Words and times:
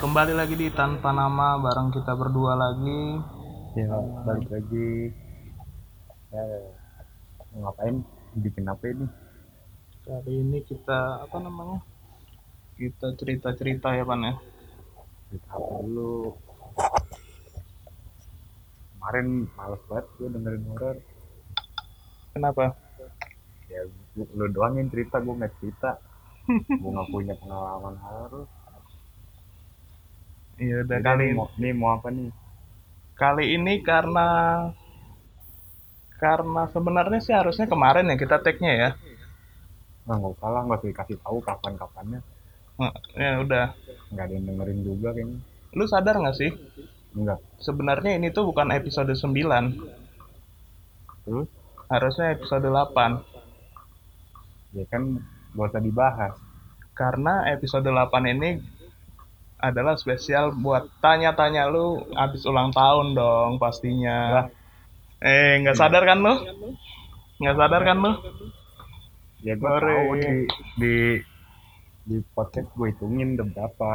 Kembali 0.00 0.32
lagi 0.32 0.56
di 0.56 0.72
tanpa 0.72 1.12
nama 1.12 1.60
bareng 1.60 1.92
kita 1.92 2.16
berdua 2.16 2.56
lagi. 2.56 3.20
ya 3.76 3.92
balik 4.24 4.48
lagi 4.48 5.12
ya 6.32 6.44
ngapain 7.60 8.00
bikin 8.40 8.64
apa 8.64 8.84
ini 8.88 9.04
Kali 10.08 10.32
ini 10.40 10.64
kita 10.64 11.28
apa 11.28 11.36
namanya? 11.36 11.84
Kita 12.80 13.12
cerita-cerita 13.12 13.92
ya 13.92 14.08
pan 14.08 14.24
ya. 14.24 14.40
cerita 15.28 15.52
apa 15.52 15.84
dulu 15.84 16.32
kemarin 18.96 19.44
males 19.52 19.82
banget 19.84 20.06
gue 20.16 20.28
dengerin 20.32 20.64
horor 20.64 20.96
Kenapa? 22.32 22.85
Ya 23.66 23.80
lu, 24.16 24.46
doang 24.50 24.78
yang 24.78 24.88
cerita 24.88 25.18
gue 25.18 25.34
nggak 25.34 25.54
cerita 25.60 25.90
gue 26.70 26.90
nggak 26.94 27.08
punya 27.10 27.34
pengalaman 27.36 27.96
horor 27.98 28.46
Iya 30.56 30.88
udah 30.88 30.98
kali 31.04 31.24
nih 31.28 31.36
mau, 31.36 31.46
nih 31.60 31.72
mau 31.76 31.90
apa 31.92 32.08
nih 32.08 32.32
kali 33.12 33.44
ini 33.60 33.84
karena 33.84 34.28
karena 36.16 36.64
sebenarnya 36.72 37.20
sih 37.20 37.36
harusnya 37.36 37.68
kemarin 37.68 38.08
ya 38.08 38.16
kita 38.16 38.40
tag-nya 38.40 38.72
ya. 38.72 38.90
nah, 40.08 40.16
nggak 40.16 40.32
usah 40.40 40.48
lah 40.48 40.62
nggak 40.64 40.80
usah 40.80 40.88
dikasih 40.88 41.16
tahu 41.20 41.38
kapan 41.44 41.74
kapannya 41.76 42.20
Nah, 42.76 42.92
Ya 43.16 43.40
udah. 43.40 43.72
nggak 44.12 44.24
ada 44.28 44.32
yang 44.36 44.44
dengerin 44.52 44.80
juga 44.84 45.08
kayaknya 45.12 45.40
Lu 45.72 45.84
sadar 45.88 46.20
nggak 46.20 46.36
sih? 46.36 46.52
enggak 47.16 47.40
Sebenarnya 47.56 48.16
ini 48.16 48.28
tuh 48.28 48.44
bukan 48.48 48.68
episode 48.68 49.12
9, 49.12 49.32
terus 51.24 51.48
harusnya 51.88 52.36
episode 52.36 52.68
8. 52.68 53.35
Ya 54.76 54.84
kan 54.86 55.02
gak 55.52 55.68
usah 55.72 55.80
dibahas 55.80 56.34
Karena 56.92 57.44
episode 57.48 57.84
8 57.84 58.08
ini 58.30 58.56
adalah 59.58 59.96
spesial 59.96 60.52
buat 60.54 60.88
tanya-tanya 60.98 61.64
lu 61.66 62.00
habis 62.12 62.44
ulang 62.44 62.72
tahun 62.72 63.12
dong 63.12 63.56
pastinya. 63.56 64.16
Lah. 64.32 64.46
Eh, 65.18 65.60
nggak 65.60 65.76
sadar 65.76 66.04
kan 66.04 66.20
lu? 66.20 66.34
Nggak 67.36 67.56
sadar 67.56 67.82
kan 67.82 67.96
lu? 67.98 68.12
ya 69.40 69.54
gue 69.54 69.68
tahu 69.68 70.10
di 70.16 70.32
di 70.74 70.94
di 72.02 72.16
podcast 72.32 72.66
gue 72.72 72.88
hitungin 72.90 73.36
udah 73.36 73.46
berapa 73.46 73.92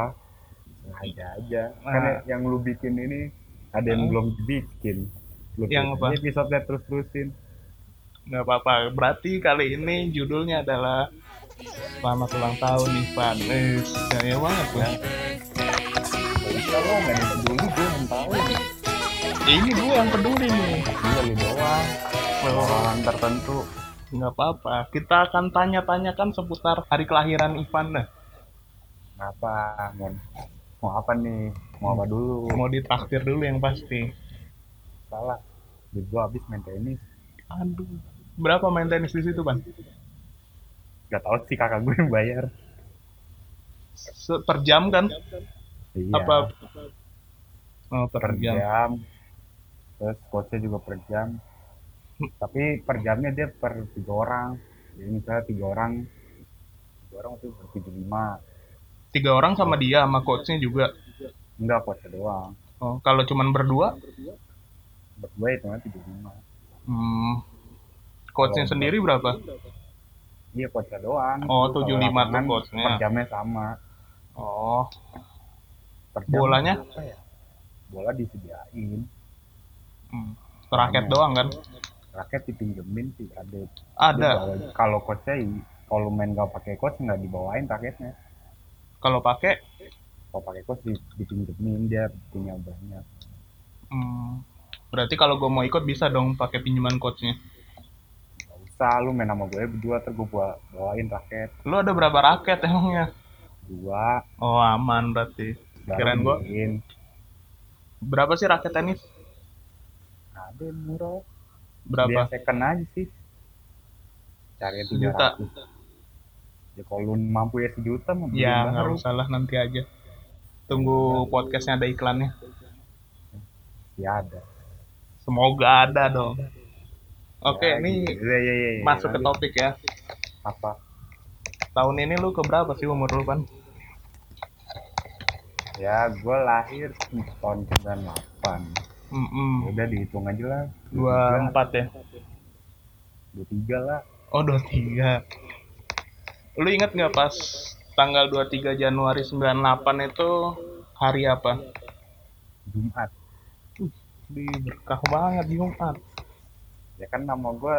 sengaja 0.80 1.26
aja 1.36 1.62
Nah. 1.78 1.92
kan 1.92 2.02
yang 2.24 2.42
lu 2.42 2.56
bikin 2.56 2.94
ini 2.96 3.28
ada 3.70 3.84
yang 3.84 4.06
Ah. 4.06 4.08
belum 4.08 4.26
dibikin 4.38 5.10
lu 5.58 5.66
Yang 5.68 5.98
apa? 5.98 6.06
episode 6.16 6.48
terus 6.56 6.82
terusin 6.86 7.28
Nggak 8.22 8.42
apa-apa. 8.42 8.72
Berarti 8.94 9.38
kali 9.38 9.76
ini 9.76 10.10
judulnya 10.10 10.62
adalah 10.62 11.10
Selamat 12.02 12.30
ulang 12.34 12.56
tahun 12.58 12.90
Ivan. 12.90 13.36
Eh, 13.46 13.78
gaya 14.10 14.36
banget 14.36 14.68
ya. 14.74 14.88
bisa 16.42 16.76
lo 16.76 16.94
nggak 16.98 17.14
ada 17.14 17.24
peduli 17.32 17.66
gue 17.66 17.88
tahu 18.10 18.32
Ini 19.46 19.70
gue 19.70 19.90
yang 19.92 20.08
peduli 20.10 20.46
nih. 20.48 20.78
iya 20.82 21.20
lu 21.22 21.34
doang 21.38 21.86
orang 22.58 22.98
tertentu 23.00 23.58
Nggak 24.10 24.32
apa-apa. 24.34 24.74
Kita 24.90 25.16
akan 25.30 25.44
tanya-tanyakan 25.48 26.28
seputar 26.34 26.82
hari 26.90 27.04
kelahiran 27.06 27.56
Ivan 27.56 27.86
dah. 27.94 28.06
apa 29.22 29.54
mon 29.94 30.18
mau 30.82 30.98
apa 30.98 31.14
nih 31.14 31.54
mau 31.78 31.94
apa 31.94 32.10
dulu 32.10 32.50
Mau 32.50 32.66
ditraktir 32.66 33.22
dulu 33.22 33.46
yang 33.46 33.62
pasti. 33.62 34.10
salah 35.06 35.38
duit 35.94 36.10
gue 36.10 36.18
habis 36.18 36.42
main 36.50 36.58
tenis 36.66 36.98
Aduh. 37.46 37.86
Berapa 38.44 38.66
main 38.74 38.88
tenis 38.92 39.14
di 39.16 39.22
situ, 39.26 39.40
Ban? 39.46 39.58
gak 41.10 41.22
tau 41.24 41.36
sih 41.46 41.56
kakak 41.60 41.80
gue 41.86 41.94
yang 42.00 42.10
bayar 42.16 42.44
Se- 44.22 44.42
Per 44.46 44.58
jam 44.68 44.90
kan? 44.94 45.06
iya 45.96 46.22
Apa? 46.22 46.36
Oh, 47.90 48.08
per, 48.12 48.22
per 48.22 48.32
jam. 48.42 48.64
jam 48.66 48.90
terus 49.96 50.18
coachnya 50.30 50.58
juga 50.66 50.78
per 50.86 50.96
jam 51.08 51.28
tapi 52.40 52.62
per 52.86 52.96
jamnya 53.04 53.30
dia 53.36 53.46
per 53.60 53.72
tiga 53.94 54.12
orang 54.24 54.48
jadi 54.96 55.08
misalnya 55.16 55.42
tiga 55.50 55.64
orang 55.74 55.92
tiga 57.00 57.14
orang 57.20 57.32
itu 57.38 57.46
per 57.56 57.66
tujuh 57.72 57.92
lima 58.00 58.24
Tiga 59.14 59.30
orang 59.38 59.54
sama 59.60 59.76
dia, 59.82 59.98
sama 60.04 60.20
coachnya 60.26 60.56
juga. 60.66 60.84
enggak 61.60 61.80
coachnya 61.84 62.08
doang 62.14 62.52
Oh, 62.84 62.94
kalau 63.06 63.22
cuman 63.28 63.48
berdua, 63.56 63.88
berdua 65.20 65.48
itu 65.56 65.66
kan 65.72 65.80
tujuh 65.84 66.02
lima 66.08 66.32
hmm, 66.86 67.51
coachnya 68.36 68.64
Kalau 68.68 68.68
sendiri 68.68 68.98
berapa? 69.00 69.30
iya 70.56 70.66
coachnya 70.72 70.98
doang 71.06 71.40
Oh, 71.48 71.64
Kalau 71.80 71.98
75 72.12 72.22
tuh 72.32 72.42
coachnya. 72.48 72.82
per 72.82 72.92
jamnya 73.00 73.24
sama 73.34 73.66
Oh, 74.36 74.88
per 76.12 76.22
jam 76.30 76.42
Bolanya? 76.42 76.74
ya? 77.10 77.16
bola 77.92 78.12
disediain 78.18 79.00
hmm. 80.12 80.32
raket 80.72 81.04
doang 81.12 81.32
kan? 81.36 81.48
raket 82.18 82.42
dipinjemin 82.48 83.06
sih 83.16 83.28
ada 83.42 83.60
Ada. 83.96 84.30
kalau 84.78 84.98
coachnya 85.06 85.36
kalau 85.90 86.08
main 86.16 86.30
gak 86.38 86.50
pakai 86.56 86.74
coach 86.80 86.96
nggak 87.04 87.20
dibawain 87.24 87.64
raketnya 87.72 88.10
Kalau 89.02 89.20
pakai, 89.20 89.54
kalau 90.30 90.42
pakai 90.46 90.62
coach 90.66 90.82
di- 90.86 91.04
dipinjemin 91.18 91.82
dia 91.92 92.04
punya 92.32 92.54
banyak 92.66 93.04
hmm, 93.90 94.30
berarti 94.92 95.14
kalau 95.20 95.34
gue 95.40 95.50
mau 95.54 95.64
ikut 95.68 95.82
bisa 95.90 96.06
dong 96.14 96.34
pakai 96.40 96.58
pinjaman 96.64 96.96
coachnya. 97.02 97.34
Usah 98.82 98.98
lu 98.98 99.14
main 99.14 99.30
sama 99.30 99.46
gue 99.46 99.62
berdua 99.62 100.02
terus 100.02 100.18
gue 100.18 100.26
bawa, 100.26 100.58
bawain 100.74 101.06
raket 101.06 101.54
Lu 101.62 101.78
ada 101.78 101.94
berapa 101.94 102.18
raket 102.18 102.58
emangnya? 102.66 103.14
dua 103.62 104.26
Oh 104.36 104.58
aman 104.58 105.14
berarti. 105.14 105.54
gua 105.86 106.42
beliin. 106.42 106.82
berapa 108.02 108.34
sih 108.34 108.50
raket 108.50 108.74
tenis? 108.74 108.98
ada 110.34 110.66
murah 110.74 111.22
Berapa? 111.86 112.26
dia 112.26 112.26
second 112.26 112.58
aja 112.58 112.84
sih 112.90 113.06
cari 114.58 114.82
tiga 114.82 115.10
ratus 115.14 115.50
ya 116.74 116.82
kalau 116.82 117.02
lu 117.04 117.14
mampu 117.14 117.62
ya 117.62 117.70
sejuta 117.70 118.18
mah 118.18 118.26
Ya 118.34 118.66
nggak 118.66 118.98
usah 118.98 119.12
lah 119.12 119.30
nanti 119.30 119.54
aja. 119.54 119.86
Tunggu 120.66 121.30
podcastnya 121.30 121.78
ada 121.78 121.86
iklannya. 121.86 122.34
ya 123.94 124.18
ada 124.18 124.42
Semoga 125.22 125.86
ada 125.86 126.10
dong. 126.10 126.34
Oke, 127.42 127.66
Ya, 127.66 127.78
ini. 127.82 128.06
Ya, 128.06 128.38
ya, 128.38 128.54
ya, 128.54 128.70
ya. 128.78 128.82
masuk 128.86 129.08
ke 129.10 129.18
Lalu 129.18 129.26
topik 129.26 129.52
ya. 129.58 129.70
apa 130.42 130.70
Tahun 131.72 131.96
ini 131.98 132.14
lu 132.20 132.30
ke 132.36 132.42
berapa 132.44 132.72
sih 132.76 132.86
umur 132.86 133.10
lu 133.14 133.24
kan? 133.24 133.40
ya 135.80 136.04
gue 136.12 136.36
lahir 136.44 136.92
tahun 137.40 137.64
98 137.80 139.10
Hmm, 139.12 139.68
udah 139.72 139.86
dihitung 139.88 140.24
aja 140.24 140.44
lah 140.48 140.62
dua 140.88 141.16
empat 141.48 141.68
ya. 141.74 141.84
dua 143.32 143.44
tiga 143.48 143.78
lah 143.80 144.00
Oh 144.32 144.40
dua 144.40 144.56
tiga. 144.64 145.20
Lu 146.56 146.68
inget 146.68 146.96
nggak 146.96 147.12
pas 147.12 147.32
tanggal 147.92 148.28
23 148.32 148.72
Januari 148.80 149.20
98 149.20 150.08
itu 150.08 150.30
hari 150.96 151.28
apa? 151.28 151.60
Jumat 152.68 153.12
Di 154.32 154.44
berkah 154.64 155.00
banget 155.04 155.52
Jumat. 155.52 155.96
Ya 157.02 157.06
kan 157.10 157.22
nama 157.26 157.50
gue 157.58 157.78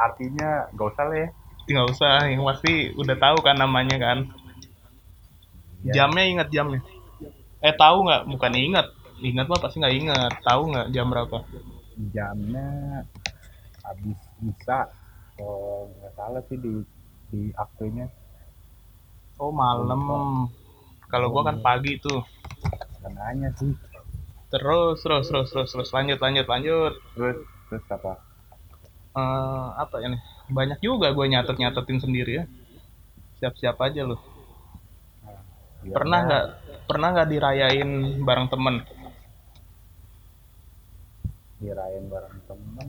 artinya 0.00 0.50
gak 0.72 0.88
usah 0.96 1.04
lah 1.12 1.18
ya 1.24 1.30
Nggak 1.70 1.86
usah, 1.92 2.14
yang 2.32 2.42
pasti 2.48 2.72
udah 2.98 3.16
tahu 3.20 3.38
kan 3.46 3.54
namanya 3.54 3.96
kan. 4.00 4.18
Ya, 5.84 5.94
Jamnya 5.94 6.24
inget 6.26 6.48
jamnya. 6.50 6.80
Eh 7.62 7.74
tahu 7.76 7.96
nggak? 8.08 8.22
Bukan 8.32 8.52
inget. 8.56 8.86
Ingat 9.20 9.46
mah 9.46 9.60
pasti 9.62 9.76
nggak 9.78 9.96
inget. 10.00 10.32
Tahu 10.42 10.62
nggak 10.72 10.86
jam 10.96 11.06
berapa? 11.12 11.38
jamnya 12.14 12.68
habis 13.84 14.20
bisa 14.40 14.88
kalau 15.36 15.92
nggak 16.00 16.12
salah 16.16 16.42
sih 16.48 16.58
di 16.58 16.72
di 17.30 17.40
aktenya 17.54 18.06
Oh 19.40 19.52
malam. 19.52 20.48
Kalau 21.08 21.26
gua 21.32 21.42
kan 21.48 21.56
pagi 21.64 21.96
tuh. 22.00 22.20
nanya 23.16 23.50
sih 23.58 23.72
Terus 24.50 24.98
terus 25.04 25.26
terus 25.30 25.48
terus 25.54 25.70
terus 25.72 25.90
lanjut 25.94 26.18
lanjut 26.18 26.46
lanjut. 26.50 26.92
terus 27.14 27.38
terus 27.70 27.84
apa 27.90 28.29
Eh 29.18 29.68
apa 29.82 29.96
nih? 30.02 30.22
Banyak 30.50 30.78
juga 30.82 31.06
gue 31.16 31.26
nyatet 31.32 31.56
nyatetin 31.58 31.98
sendiri 32.04 32.32
ya. 32.42 32.44
Siap-siap 33.40 33.76
aja 33.86 34.02
loh. 34.10 34.20
Biar 35.82 35.96
Pernah 35.96 36.18
ya, 36.20 36.26
nggak 36.26 36.44
pernah 36.88 37.08
nggak 37.14 37.28
dirayain 37.32 37.90
bareng 38.26 38.48
temen? 38.52 38.76
dirayain 41.60 42.06
bareng 42.08 42.38
temen 42.48 42.88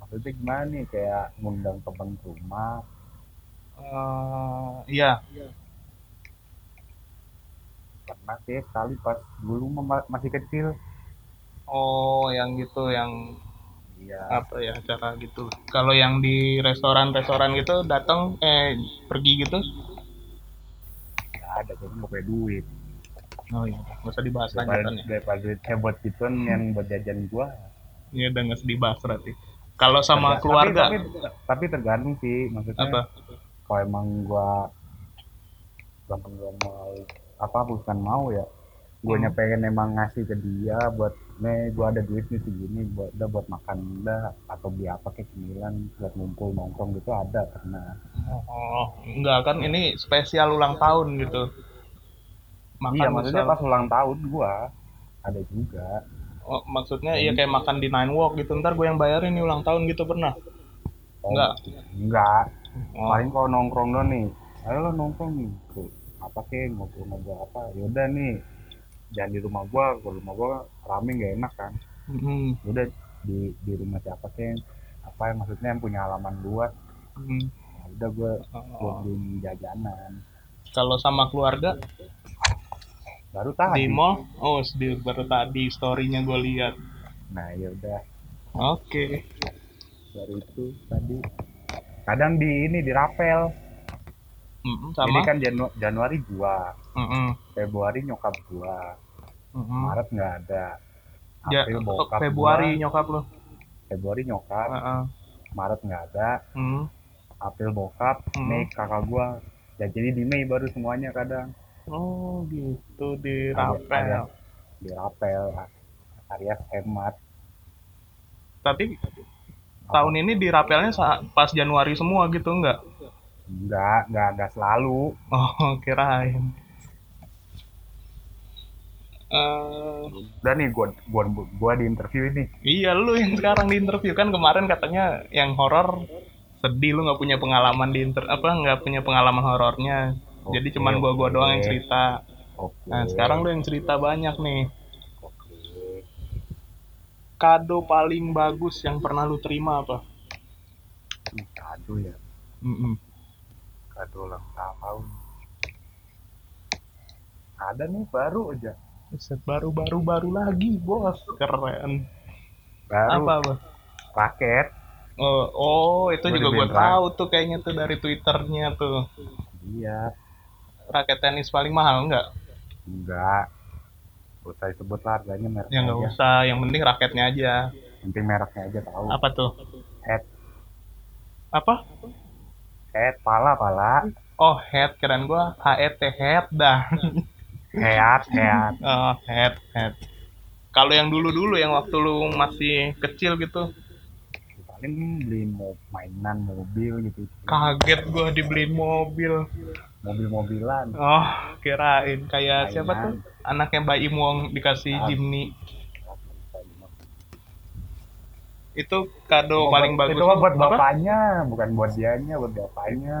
maksudnya 0.00 0.30
gimana 0.38 0.62
nih 0.72 0.84
kayak 0.92 1.24
ngundang 1.40 1.78
temen 1.84 2.08
ke 2.20 2.24
rumah 2.32 2.80
Eh 3.78 4.74
iya. 4.96 5.22
pernah 8.08 8.36
sih 8.48 8.58
sekali 8.66 8.94
pas 9.04 9.18
dulu 9.44 9.64
masih 10.12 10.30
kecil 10.36 10.66
Oh 11.70 12.24
yang 12.38 12.50
gitu 12.60 12.90
yang 12.98 13.12
iya. 13.98 14.20
Apa 14.30 14.60
ya 14.60 14.72
acara 14.74 15.14
gitu. 15.18 15.46
Kalau 15.68 15.92
yang 15.92 16.20
di 16.20 16.58
restoran-restoran 16.58 17.54
gitu 17.54 17.82
datang 17.84 18.38
eh 18.40 18.78
pergi 19.06 19.32
gitu? 19.42 19.58
Nggak 21.34 21.52
ada 21.64 21.72
gue 21.74 21.88
nggak 21.88 22.08
punya 22.08 22.24
duit. 22.24 22.64
Oh 23.48 23.64
iya 23.64 23.80
nggak 23.80 24.12
usah 24.12 24.24
dibahas 24.24 24.50
daripada 24.52 24.76
lanjutan 24.84 24.94
ya. 24.94 25.04
daripada 25.08 25.38
duit 25.40 25.58
saya 25.64 25.76
buat 25.80 25.96
gituan 26.04 26.34
yang 26.44 26.62
buat 26.76 26.86
jajan 26.86 27.18
gua. 27.32 27.46
Iya 28.12 28.26
udah 28.28 28.42
nggak 28.44 28.58
usah 28.60 28.68
dibahas 28.68 28.98
berarti. 29.00 29.32
Kalau 29.78 30.00
sama 30.02 30.28
Terga- 30.36 30.42
keluarga? 30.42 30.82
tapi, 30.90 30.96
tapi, 30.98 31.28
tapi 31.46 31.64
tergantung 31.70 32.14
sih 32.18 32.50
maksudnya 32.50 32.86
apa? 32.90 33.00
kalau 33.64 33.80
emang 33.80 34.06
gua 34.26 34.68
emang 36.08 36.32
gua 36.34 36.52
mau 36.64 36.92
apa 37.38 37.58
bukan 37.64 37.98
mau 38.00 38.24
ya 38.28 38.44
guanya 38.98 39.30
Hmm. 39.30 39.38
pengen 39.38 39.62
emang 39.62 39.94
ngasih 39.94 40.26
ke 40.26 40.34
dia 40.42 40.78
buat 40.98 41.14
nih 41.38 41.70
gua 41.70 41.94
ada 41.94 42.02
duit 42.02 42.26
nih 42.34 42.40
segini 42.42 42.82
buat 42.98 43.14
udah 43.14 43.28
buat 43.30 43.46
makan 43.46 43.78
udah 44.02 44.34
atau 44.50 44.68
beli 44.74 44.90
apa 44.90 45.08
kayak 45.14 45.30
cemilan 45.30 45.74
buat 46.02 46.12
ngumpul 46.18 46.50
nongkrong 46.50 46.90
gitu 46.98 47.10
ada 47.14 47.46
pernah. 47.46 47.94
Oh 48.50 48.86
enggak 49.06 49.38
kan 49.46 49.56
ini 49.62 49.94
spesial 49.94 50.58
ulang 50.58 50.74
tahun 50.82 51.14
gitu. 51.22 51.42
Makan 52.78 52.94
iya 52.98 53.08
maksudnya 53.10 53.44
pas 53.46 53.60
ulang 53.62 53.86
tahun 53.86 54.18
gua 54.30 54.52
ada 55.22 55.40
juga. 55.50 55.86
Oh, 56.48 56.64
maksudnya 56.64 57.20
iya 57.20 57.36
kayak 57.36 57.50
makan 57.52 57.76
di 57.76 57.92
Nine 57.92 58.12
Walk 58.16 58.32
gitu 58.40 58.56
ntar 58.58 58.72
gue 58.72 58.86
yang 58.88 58.96
bayarin 58.96 59.36
nih 59.36 59.44
ulang 59.44 59.60
tahun 59.66 59.84
gitu 59.84 60.08
pernah? 60.08 60.32
Oh, 61.20 61.28
Enggak. 61.30 61.52
enggak. 61.92 62.44
Oh, 62.96 63.08
paling 63.12 63.28
kalau 63.34 63.48
nongkrong 63.52 63.88
doang 63.94 64.08
nih 64.08 64.24
ayo 64.66 64.78
lo 64.84 64.90
nongkrong 64.96 65.32
nih 65.38 65.50
apa 66.24 66.40
kek 66.50 66.72
ngobrol-ngobrol 66.72 67.36
apa? 67.46 67.60
Yaudah 67.76 68.06
nih 68.10 68.32
jangan 69.14 69.30
di 69.32 69.40
rumah 69.40 69.64
gua 69.68 69.96
kalau 70.00 70.16
rumah 70.20 70.34
gua 70.36 70.50
rame 70.84 71.10
nggak 71.16 71.32
enak 71.40 71.52
kan. 71.56 71.72
Mm, 72.08 72.56
udah 72.64 72.84
di 73.24 73.52
di 73.66 73.72
rumah 73.76 74.00
siapa 74.00 74.28
kek 74.32 74.56
apa 75.04 75.22
yang 75.28 75.36
maksudnya 75.42 75.68
yang 75.76 75.80
punya 75.82 75.98
halaman 76.08 76.36
luas 76.40 76.72
mm. 77.20 77.44
Nah, 77.48 77.86
udah 77.92 78.08
gua 78.16 78.32
gua 78.78 78.92
Oh. 78.94 79.00
beliin 79.04 79.40
jajanan. 79.44 80.24
Kalau 80.72 80.96
sama 80.96 81.28
keluarga? 81.28 81.76
Baru 83.28 83.52
tadi. 83.52 83.84
Di 83.84 83.88
mall? 83.88 84.24
Oh 84.40 84.60
di 84.64 84.96
baru 84.96 85.24
tadi 85.24 85.68
storynya 85.68 86.24
gue 86.24 86.38
lihat. 86.48 86.74
Nah 87.32 87.52
ya 87.56 87.68
udah. 87.72 88.00
Oke. 88.56 89.24
Baru 90.16 90.40
itu 90.40 90.64
tadi. 90.88 91.16
Kadang 92.04 92.40
di 92.40 92.68
ini 92.68 92.80
di 92.80 92.88
rapel 92.88 93.52
Mm, 94.66 94.90
ini 94.90 95.20
kan 95.22 95.36
Janu- 95.38 95.74
Januari 95.78 96.18
gua 96.26 96.74
Mm-mm, 96.98 97.38
Februari 97.54 98.02
nyokap 98.02 98.34
gua. 98.50 98.98
Mm-mm. 99.54 99.82
Maret 99.86 100.08
nggak 100.10 100.32
ada. 100.44 100.66
Ya, 101.48 101.62
April 101.62 101.80
bokap 101.86 102.18
Februari 102.18 102.74
gua, 102.74 102.80
nyokap 102.82 103.06
lo 103.06 103.20
Februari 103.86 104.22
nyokap. 104.26 104.68
Heeh. 104.74 105.00
Maret 105.54 105.80
nggak 105.86 106.02
ada. 106.10 106.30
Mm. 106.58 106.90
April 107.38 107.70
bokap. 107.70 108.16
Hmm. 108.34 108.46
Mei 108.50 108.66
kakak 108.66 109.02
gua. 109.06 109.38
Ya 109.78 109.86
jadi 109.86 110.10
di 110.10 110.26
Mei 110.26 110.42
baru 110.42 110.66
semuanya 110.74 111.14
kadang. 111.14 111.54
Oh 111.86 112.42
gitu 112.50 113.14
di 113.22 113.54
rapel 113.54 114.26
di 114.82 114.90
rapel 114.90 115.54
alias 116.34 116.60
hemat. 116.74 117.14
Tapi 118.60 118.98
tahun 119.88 120.14
ini 120.20 120.36
di 120.36 120.50
rapelnya 120.52 120.92
pas 121.32 121.48
Januari 121.54 121.94
semua 121.96 122.26
gitu 122.28 122.52
enggak 122.52 122.82
enggak 123.48 124.00
enggak 124.12 124.28
enggak 124.36 124.50
selalu. 124.54 125.16
Oh 125.32 125.72
kirain. 125.84 126.52
Eh, 129.28 130.02
udah 130.40 130.54
nih 130.56 130.72
gua 130.72 130.88
gua 131.12 131.24
gua 131.60 131.72
di 131.76 131.84
interview 131.84 132.32
ini. 132.32 132.48
iya 132.64 132.96
lu 132.96 133.12
yang 133.12 133.36
sekarang 133.36 133.68
di 133.68 133.76
interview. 133.76 134.16
Kan 134.16 134.32
kemarin 134.32 134.64
katanya 134.64 135.28
yang 135.28 135.52
horor 135.52 136.08
sedih 136.64 136.96
lu 136.96 137.04
nggak 137.04 137.20
punya 137.20 137.36
pengalaman 137.36 137.92
di 137.92 138.00
inter 138.02 138.24
apa 138.24 138.48
nggak 138.56 138.80
punya 138.80 139.04
pengalaman 139.04 139.44
horornya. 139.44 140.16
Jadi 140.48 140.68
Oke, 140.72 140.74
cuman 140.80 140.96
gua 141.04 141.12
gua 141.12 141.28
oke. 141.28 141.34
doang 141.36 141.50
yang 141.60 141.64
cerita. 141.64 142.24
Oke. 142.56 142.88
Nah 142.88 143.04
sekarang 143.04 143.44
lu 143.44 143.52
yang 143.52 143.60
cerita 143.60 144.00
banyak 144.00 144.32
nih. 144.40 144.62
Oke. 145.20 145.56
Kado 147.36 147.84
paling 147.84 148.32
bagus 148.32 148.80
yang 148.80 148.96
pernah 149.04 149.28
lu 149.28 149.36
terima 149.44 149.84
apa? 149.84 150.00
Kado 151.52 152.00
ya. 152.00 152.16
Mm-mm. 152.64 152.96
Kado 153.98 154.30
ulang 154.30 154.44
tahun 154.54 155.04
ada 157.58 157.90
nih 157.90 158.06
baru 158.06 158.54
aja. 158.54 158.78
Buset, 159.10 159.42
baru 159.42 159.74
baru 159.74 159.98
baru 159.98 160.30
lagi. 160.30 160.78
Bos 160.78 161.18
keren 161.42 162.06
baru. 162.86 163.18
Apa 163.18 163.32
apa? 163.42 163.54
Raket 164.14 164.66
oh, 165.18 165.44
oh 165.52 166.04
itu 166.14 166.22
Gua 166.30 166.38
juga 166.38 166.64
rak. 166.70 166.78
tahu 166.78 167.04
tuh 167.18 167.26
kayaknya 167.26 167.58
tuh 167.58 167.74
dari 167.74 167.98
twitternya 167.98 168.78
tuh. 168.78 169.10
Iya. 169.74 170.14
Raket 170.88 171.18
tenis 171.18 171.50
paling 171.50 171.74
mahal 171.74 172.06
enggak 172.08 172.32
enggak 172.88 173.52
Gak 174.40 174.56
usah 174.56 174.66
disebut 174.72 175.00
lah 175.04 175.20
harganya 175.20 175.48
mereknya 175.52 175.76
ya 175.76 175.80
nggak 175.84 176.00
usah 176.08 176.34
yang 176.48 176.58
penting 176.64 176.80
raketnya 176.80 177.24
aja. 177.28 177.52
Penting 178.00 178.24
mereknya 178.24 178.62
aja 178.70 178.80
tahu. 178.86 179.04
Apa 179.12 179.28
tuh? 179.34 179.50
Head. 180.06 180.22
Apa 181.52 181.84
head 182.98 183.16
pala 183.22 183.54
pala. 183.54 184.10
Oh 184.34 184.58
head 184.58 184.98
keren 184.98 185.30
gua 185.30 185.54
het 185.62 186.02
head 186.02 186.50
dah. 186.50 186.90
Head 187.70 188.22
head. 188.34 188.74
Oh 188.82 189.14
head 189.22 189.54
head. 189.70 189.94
Kalau 190.74 190.90
yang 190.90 191.08
dulu 191.10 191.30
dulu 191.30 191.54
yang 191.54 191.70
waktu 191.74 191.94
lu 191.94 192.34
masih 192.34 192.98
kecil 192.98 193.38
gitu? 193.38 193.70
Paling 194.66 195.22
beli 195.22 195.42
mo 195.46 195.78
mainan 195.94 196.42
mobil 196.42 197.10
gitu. 197.10 197.26
Kaget 197.46 198.02
gua 198.10 198.34
dibeliin 198.34 198.74
mobil. 198.74 199.46
Mobil-mobilan. 200.02 200.94
Oh 200.94 201.26
kirain. 201.62 202.26
Kayak 202.30 202.70
siapa 202.74 202.92
tuh? 202.94 203.12
Anaknya 203.42 203.82
Mbak 203.82 203.98
Imong 204.06 204.38
dikasih 204.54 204.94
Ah. 204.94 205.06
Jimny 205.10 205.50
itu 208.74 208.98
kado 209.24 209.58
Itu 209.62 209.70
paling 209.70 209.92
buat- 209.94 210.08
bagus 210.08 210.14
itu 210.14 210.24
buat 210.24 210.54
Apa? 210.54 210.62
bapaknya 210.68 211.18
bukan 211.44 211.68
buat 211.72 211.90
dianya 211.92 212.34
buat 212.36 212.52
bapaknya. 212.52 213.20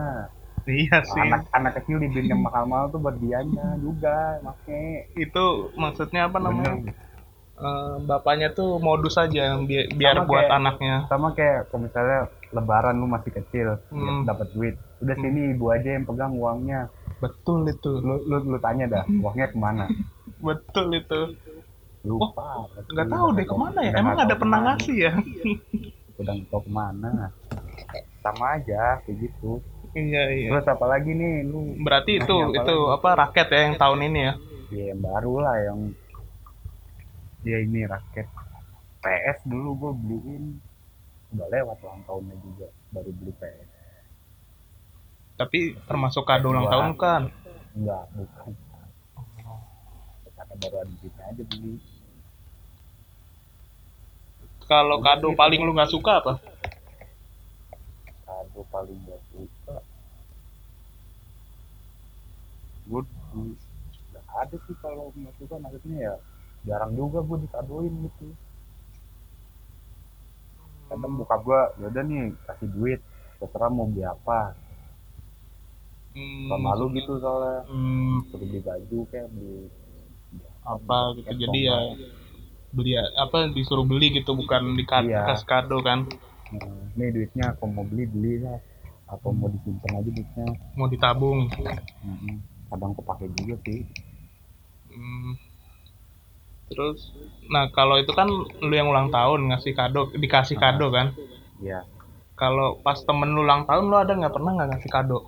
Iya 0.64 1.00
sih. 1.02 1.16
anak 1.18 1.48
anak 1.50 1.72
kecil 1.76 1.96
dibeliin 1.96 2.28
yang 2.28 2.42
mahal-mahal 2.42 2.88
tuh 2.88 3.00
buat 3.00 3.16
dianya 3.16 3.78
juga 3.78 4.36
make. 4.38 5.08
Itu 5.14 5.44
maksudnya 5.74 6.28
apa 6.28 6.36
namanya? 6.38 6.76
Bener. 6.76 6.94
Eh, 7.58 7.94
bapaknya 8.04 8.52
tuh 8.52 8.76
modus 8.78 9.16
aja 9.16 9.56
bi- 9.58 9.88
biar 9.90 10.14
Sama 10.14 10.28
buat 10.28 10.44
kayak- 10.44 10.58
anaknya. 10.58 10.96
sama 11.08 11.28
kayak 11.32 11.66
kalau 11.66 11.82
misalnya 11.82 12.20
lebaran 12.48 12.94
lu 12.94 13.06
masih 13.06 13.32
kecil 13.32 13.80
Hmm. 13.88 14.22
dapat 14.24 14.46
duit 14.52 14.76
udah 14.98 15.16
sini 15.16 15.52
ibu 15.52 15.66
aja 15.68 15.90
yang 15.90 16.04
pegang 16.04 16.32
uangnya. 16.32 16.86
Betul 17.18 17.66
itu. 17.66 17.98
Lu 17.98 18.20
lu, 18.22 18.46
lu 18.46 18.58
tanya 18.58 18.86
dah 18.86 19.04
uangnya 19.08 19.48
ke 19.48 19.56
mana? 19.56 19.88
Betul 20.38 20.92
itu 20.94 21.34
lupa. 22.04 22.68
Nggak 22.90 23.08
tahu 23.10 23.26
deh 23.34 23.46
ke 23.46 23.56
mana 23.56 23.80
ya? 23.82 23.92
Emang 23.98 24.16
ada 24.18 24.34
pernah 24.38 24.58
ngasih 24.70 24.96
ya? 24.98 25.12
Udah 26.18 26.34
tahu 26.50 26.60
ke 26.66 26.70
mana. 26.70 27.30
Sama 28.22 28.58
aja 28.58 29.00
kayak 29.06 29.16
gitu. 29.18 29.62
Iya 29.96 30.22
iya. 30.34 30.48
Terus 30.52 30.66
apa 30.68 30.86
lagi 30.86 31.10
nih? 31.14 31.48
Lu 31.48 31.78
berarti 31.80 32.20
itu 32.20 32.36
apa 32.36 32.56
itu 32.60 32.76
lagi? 32.76 32.96
apa 33.00 33.08
raket 33.24 33.48
ya 33.50 33.60
yang 33.70 33.76
tahun 33.80 34.00
ini 34.12 34.20
ya? 34.20 34.34
Ya 34.68 34.84
yang 34.92 35.00
baru 35.00 35.34
lah 35.40 35.56
yang 35.64 35.78
dia 37.40 37.58
ini 37.62 37.88
raket 37.88 38.28
PS 39.00 39.46
dulu 39.48 39.70
gue 39.78 39.92
beliin. 39.96 40.44
Udah 41.32 41.48
lewat 41.48 41.76
ulang 41.84 42.02
tahunnya 42.04 42.36
juga 42.40 42.66
baru 42.92 43.10
beli 43.16 43.32
PS 43.36 43.78
tapi 45.38 45.78
termasuk 45.86 46.26
kado 46.26 46.50
ulang 46.50 46.66
tahun 46.66 46.92
kan? 46.98 47.22
Enggak 47.78 48.04
bukan 48.10 48.50
baru 50.58 50.76
ada 50.82 50.92
duitnya 50.98 51.24
aja 51.30 51.42
beli 51.46 51.78
kalau 54.68 55.00
kado 55.00 55.32
paling 55.32 55.64
lu 55.64 55.72
nggak 55.72 55.88
suka 55.88 56.20
apa? 56.20 56.32
Kado 58.28 58.60
paling 58.68 59.00
gak 59.08 59.22
suka. 59.32 59.76
Gue 62.84 63.00
nggak 64.12 64.24
ada 64.28 64.56
sih 64.68 64.76
kalau 64.84 65.08
nggak 65.16 65.32
suka 65.40 65.56
maksudnya 65.56 66.12
ya 66.12 66.14
jarang 66.68 66.92
juga 66.92 67.24
gue 67.24 67.48
dikadoin 67.48 67.96
gitu. 67.96 68.28
Kadang 70.92 71.16
buka 71.16 71.36
gue 71.40 71.60
yaudah 71.80 72.04
nih 72.04 72.36
kasih 72.44 72.68
duit 72.68 73.00
terserah 73.40 73.72
mau 73.72 73.88
beli 73.88 74.04
apa. 74.04 74.52
Hmm, 76.12 76.60
malu 76.60 76.92
gitu 76.92 77.16
soalnya. 77.16 77.64
Hmm, 77.72 78.20
beli 78.36 78.60
baju 78.60 78.98
kayak 79.08 79.32
beli 79.32 79.72
apa 80.74 80.98
gitu 81.16 81.32
Kayak 81.32 81.40
jadi 81.48 81.58
ya 81.70 81.78
beli 82.76 82.92
apa 83.24 83.38
disuruh 83.56 83.86
beli 83.90 84.06
gitu 84.20 84.30
bukan 84.40 84.62
dikasih 84.78 85.08
Iya. 85.08 85.48
kado 85.48 85.78
kan 85.88 85.98
Nah, 86.48 86.80
nih 86.96 87.08
duitnya 87.14 87.44
aku 87.52 87.64
mau 87.68 87.84
beli 87.90 88.04
beli 88.08 88.34
lah 88.44 88.56
apa 89.08 89.26
mau 89.32 89.48
disimpan 89.52 89.92
aja 90.00 90.10
duitnya 90.16 90.46
mau 90.76 90.88
ditabung 90.92 91.38
Mm-mm. 92.04 92.36
kadang 92.72 92.92
kepake 92.96 93.26
juga 93.36 93.54
sih 93.64 93.80
Hmm. 94.88 95.32
Terus, 96.68 97.00
nah 97.52 97.64
kalau 97.76 97.96
itu 98.02 98.12
kan 98.18 98.28
lu 98.68 98.74
yang 98.78 98.88
ulang 98.92 99.08
tahun 99.16 99.40
ngasih 99.52 99.72
kado, 99.78 100.02
dikasih 100.22 100.56
kado 100.62 100.86
kan? 100.96 101.06
Iya, 101.62 101.80
Kalau 102.40 102.68
pas 102.84 102.98
temen 103.08 103.30
lu 103.36 103.40
ulang 103.46 103.62
tahun 103.68 103.84
lu 103.90 103.96
ada 104.02 104.12
nggak 104.18 104.34
pernah 104.36 104.52
nggak 104.56 104.68
ngasih 104.72 104.90
kado? 104.96 105.18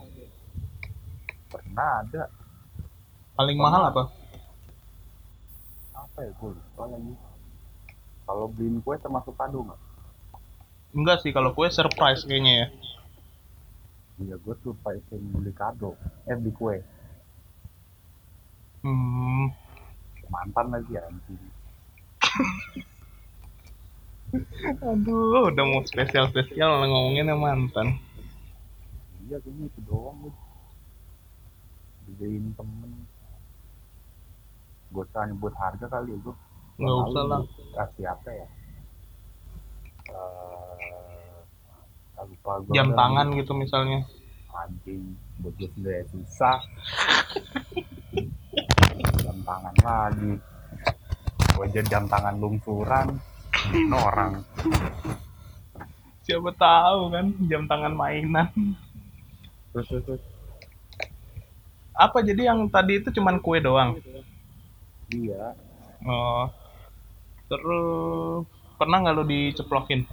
pernah 1.50 1.90
ada 2.04 2.22
Paling 3.36 3.56
Pernah. 3.58 3.70
mahal 3.72 3.82
apa? 3.90 4.02
Apa 6.20 6.28
ya 6.28 6.36
gue 6.36 6.50
lupa 6.52 6.84
lagi. 6.84 7.14
Kalau 8.28 8.44
beliin 8.52 8.76
kue 8.84 8.92
termasuk 9.00 9.32
kado 9.40 9.64
nggak? 9.64 9.80
Enggak 10.92 11.24
sih, 11.24 11.32
kalau 11.32 11.56
kue 11.56 11.72
surprise 11.72 12.28
kayaknya 12.28 12.52
ya. 12.52 12.66
Iya, 14.20 14.36
gue 14.36 14.54
tuh 14.60 14.76
pakai 14.84 15.16
beli 15.16 15.48
kado, 15.56 15.96
eh 16.28 16.36
beli 16.36 16.52
kue. 16.52 16.76
Hmm, 18.84 19.48
Mantan 20.28 20.66
lagi 20.68 20.92
ya, 20.92 21.08
anjing. 21.08 21.40
aduh, 24.92 25.48
udah 25.48 25.64
mau 25.64 25.80
spesial-spesial 25.88 26.68
malah 26.68 26.84
ngomonginnya 26.84 27.32
mantan. 27.32 27.96
Iya, 29.24 29.40
kayaknya 29.40 29.72
itu 29.72 29.80
doang 29.88 30.20
gue. 30.20 30.32
Beliin 32.12 32.52
temen. 32.60 33.08
Gue 34.90 35.06
usah 35.06 35.22
nyebut 35.30 35.54
harga 35.54 35.86
kali 35.86 36.14
ya, 36.14 36.18
gue. 36.18 36.34
Nggak 36.82 36.96
usah 37.10 37.24
lah. 37.30 37.40
Kasih 37.78 38.06
apa 38.10 38.30
ya? 38.34 38.46
Eh, 40.10 42.26
lupa 42.26 42.52
gue. 42.66 42.74
Jam 42.74 42.90
tangan 42.92 43.26
gitu 43.38 43.52
misalnya. 43.54 44.02
Anjing, 44.50 45.14
buat 45.40 45.54
gue 45.56 45.70
sendiri 45.78 46.04
susah. 46.10 46.58
jam 49.24 49.36
tangan 49.46 49.76
lagi. 49.86 50.32
Gue 51.54 51.64
aja 51.70 51.82
jam 51.86 52.04
tangan 52.10 52.34
lungsuran. 52.40 53.20
Orang. 53.92 54.42
Siapa 56.24 56.50
tahu 56.56 57.12
kan 57.12 57.26
jam 57.46 57.68
tangan 57.70 57.94
mainan. 57.94 58.50
Terus, 59.70 59.86
terus, 59.86 60.02
terus. 60.08 60.22
Apa 61.94 62.24
jadi 62.24 62.48
yang 62.48 62.64
tadi 62.72 63.04
itu 63.04 63.12
cuman 63.12 63.38
kue 63.44 63.60
doang? 63.60 64.00
Iya, 65.10 65.44
Oh. 66.00 66.48
Terus 67.44 68.46
pernah 68.74 68.96
nggak 68.98 69.14
lu 69.14 69.24
diceplokin? 69.26 70.06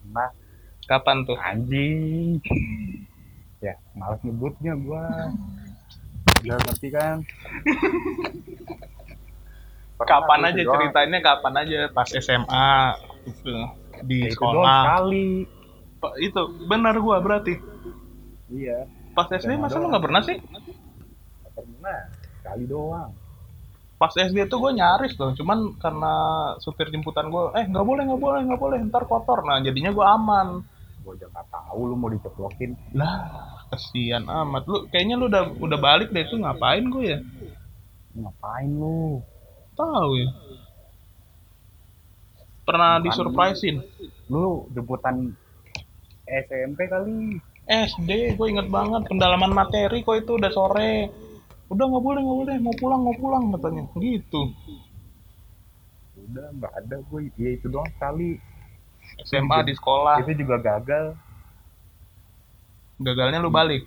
pernah 0.00 0.28
Kapan 0.82 1.22
tuh? 1.22 1.38
anjing 1.38 2.42
ya 3.60 3.76
males 3.92 4.18
nyebutnya 4.20 4.72
gua 4.74 5.04
udah 6.40 6.56
ngerti 6.58 6.88
kan 6.88 7.20
Pernah 9.94 10.08
Kapan 10.08 10.38
tuh 10.40 10.48
aja 10.48 10.62
doang. 10.64 10.72
ceritanya 10.74 11.18
kapan 11.20 11.54
aja 11.58 11.78
pas 11.92 12.08
SMA 12.10 12.72
gitu 13.22 13.52
di 14.02 14.18
Ya, 14.18 14.26
itu 14.26 14.34
sekolah. 14.34 14.80
sekali 14.82 15.28
Pa- 16.00 16.16
Itu 16.16 16.40
benar 16.64 16.96
gua 16.96 17.20
berarti. 17.20 17.54
iya 18.48 18.88
Pas 19.12 19.28
SD 19.28 19.44
SMA 19.46 19.60
masa 19.60 19.76
lu 19.76 19.86
nggak 19.86 20.00
pernah 20.02 20.22
sih? 20.24 20.40
nggak 20.40 21.52
pernah 21.52 21.98
sekali 22.34 22.64
doang 22.64 23.12
Pas 24.00 24.16
SD 24.16 24.48
tuh 24.48 24.64
gue 24.64 24.72
nyaris 24.80 25.12
loh, 25.20 25.36
cuman 25.36 25.76
karena 25.76 26.14
supir 26.56 26.88
jemputan 26.88 27.28
gue, 27.28 27.52
eh 27.52 27.68
nggak 27.68 27.84
boleh 27.84 28.08
nggak 28.08 28.22
boleh 28.24 28.40
nggak 28.48 28.60
boleh, 28.64 28.78
ntar 28.88 29.04
kotor. 29.04 29.44
Nah 29.44 29.60
jadinya 29.60 29.92
gue 29.92 30.00
aman. 30.00 30.64
gua 31.04 31.16
aja 31.16 31.28
nggak 31.28 31.48
tahu 31.48 31.80
lu 31.88 31.96
mau 31.96 32.12
diceplokin 32.12 32.76
Lah, 32.92 33.56
kesian 33.72 34.24
amat. 34.24 34.64
Lu 34.68 34.88
kayaknya 34.88 35.20
lu 35.20 35.28
udah 35.28 35.52
udah 35.52 35.78
balik 35.80 36.12
deh 36.16 36.24
itu 36.24 36.40
ngapain 36.40 36.84
gue 36.88 37.04
ya? 37.12 37.18
ngapain 38.16 38.72
lu 38.72 39.20
Tahu 39.76 40.10
ya. 40.16 40.28
Pernah 42.64 43.04
disurprisein. 43.04 43.84
lu 44.32 44.64
jemputan 44.72 45.36
SMP 46.24 46.88
kali 46.88 47.36
SD 47.68 48.34
gue 48.34 48.46
inget 48.48 48.68
banget 48.72 49.06
pendalaman 49.06 49.52
materi 49.52 50.00
kok 50.00 50.16
itu 50.24 50.40
udah 50.40 50.50
sore. 50.52 51.12
Udah 51.70 51.84
nggak 51.86 52.02
boleh 52.02 52.20
nggak 52.20 52.38
boleh. 52.42 52.56
Mau 52.58 52.74
pulang 52.76 53.00
mau 53.06 53.14
pulang 53.14 53.44
katanya. 53.54 53.82
Gitu. 53.96 54.42
udah 56.20 56.46
nggak 56.52 56.72
ada 56.84 56.96
gue 57.00 57.20
ya 57.40 57.50
itu 57.56 57.66
doang 57.70 57.88
sekali. 57.96 58.36
SMA 59.24 59.64
di 59.64 59.72
sekolah. 59.74 60.20
Itu 60.20 60.34
juga 60.36 60.56
gagal. 60.60 61.16
Gagalnya 63.00 63.40
lu 63.40 63.48
balik. 63.48 63.86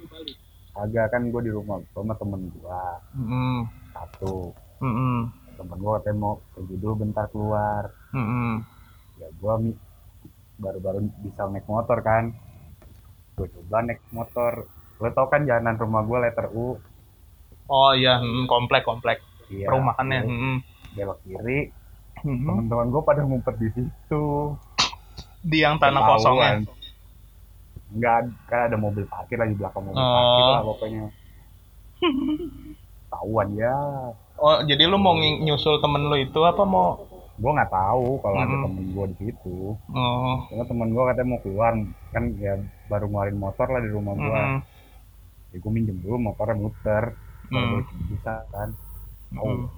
agak 0.74 1.14
kan 1.14 1.30
gue 1.30 1.42
di 1.46 1.52
rumah. 1.54 1.78
Sama 1.94 2.18
temen 2.18 2.50
gua. 2.58 2.98
Hmm, 3.14 3.70
satu. 3.94 4.50
Hmm, 4.82 5.30
temen 5.54 5.78
gua 5.78 6.02
katanya 6.02 6.18
mau 6.18 6.34
pergi 6.58 6.76
dulu 6.82 6.94
bentar 7.06 7.30
keluar. 7.30 7.94
Hmm, 8.10 8.66
ya 9.22 9.30
gua 9.38 9.62
mi- 9.62 9.78
baru-baru 10.58 11.06
bisa 11.22 11.46
naik 11.46 11.70
motor 11.70 12.02
kan. 12.02 12.34
Gue 13.38 13.46
coba 13.54 13.86
naik 13.86 14.02
motor. 14.10 14.66
Lo 14.98 15.10
tau 15.14 15.30
kan 15.30 15.46
jalanan 15.46 15.78
rumah 15.78 16.02
gua 16.02 16.26
letter 16.26 16.50
U 16.58 16.82
Oh 17.66 17.92
iya, 17.92 18.20
hmm, 18.20 18.46
komplek 18.46 18.84
komplek 18.84 19.18
iya, 19.48 19.68
perumahannya. 19.68 20.20
terus 20.22 20.32
hmm. 20.32 20.58
belok 20.94 21.20
kiri 21.22 21.60
Hmm. 22.16 22.40
teman-teman 22.40 22.88
gua 22.88 23.04
pada 23.04 23.22
ngumpet 23.22 23.56
di 23.58 23.68
situ 23.70 24.26
Di 25.42 25.60
yang 25.60 25.76
tanah 25.76 26.00
kosong 26.06 26.40
ya. 26.40 26.56
Enggak, 27.90 28.20
kan 28.48 28.72
ada 28.72 28.78
mobil 28.80 29.04
parkir 29.06 29.36
lagi 29.36 29.52
belakang 29.54 29.84
mobil 29.84 30.00
Oh. 30.00 30.08
parkir 30.08 30.44
lah 30.48 30.64
pokoknya 30.64 31.04
tahuan 33.10 33.50
ya 33.54 33.76
Oh, 34.36 34.60
jadi 34.62 34.88
lu 34.88 34.98
mau 34.98 35.14
nyusul 35.16 35.78
temen 35.78 36.08
lu 36.08 36.18
itu 36.18 36.40
apa 36.42 36.64
mau? 36.64 36.96
gua 37.34 37.52
nggak 37.56 37.72
tahu 37.72 38.22
kalau 38.22 38.38
ada 38.38 38.46
Mm-mm. 38.48 38.64
temen 38.64 38.86
gua 38.94 39.06
di 39.10 39.16
situ 39.20 39.74
Oh, 39.90 40.36
karena 40.48 40.64
temen 40.64 40.88
gua 40.90 41.04
katanya 41.10 41.28
mau 41.28 41.40
keluar 41.42 41.74
kan 42.10 42.24
ya 42.38 42.54
baru 42.86 43.06
ngeluarin 43.10 43.36
motor 43.36 43.68
lah 43.68 43.82
di 43.82 43.90
rumah 43.90 44.14
gua 44.14 44.42
mm, 44.48 44.60
ya 45.50 45.58
gua 45.58 45.72
minjem 45.74 45.98
dulu 45.98 46.16
motornya 46.24 46.56
muter 46.56 47.04
mm, 47.54 47.72
baru 47.78 47.96
bisa 48.10 48.34
kan 48.50 48.70
oh 49.38 49.70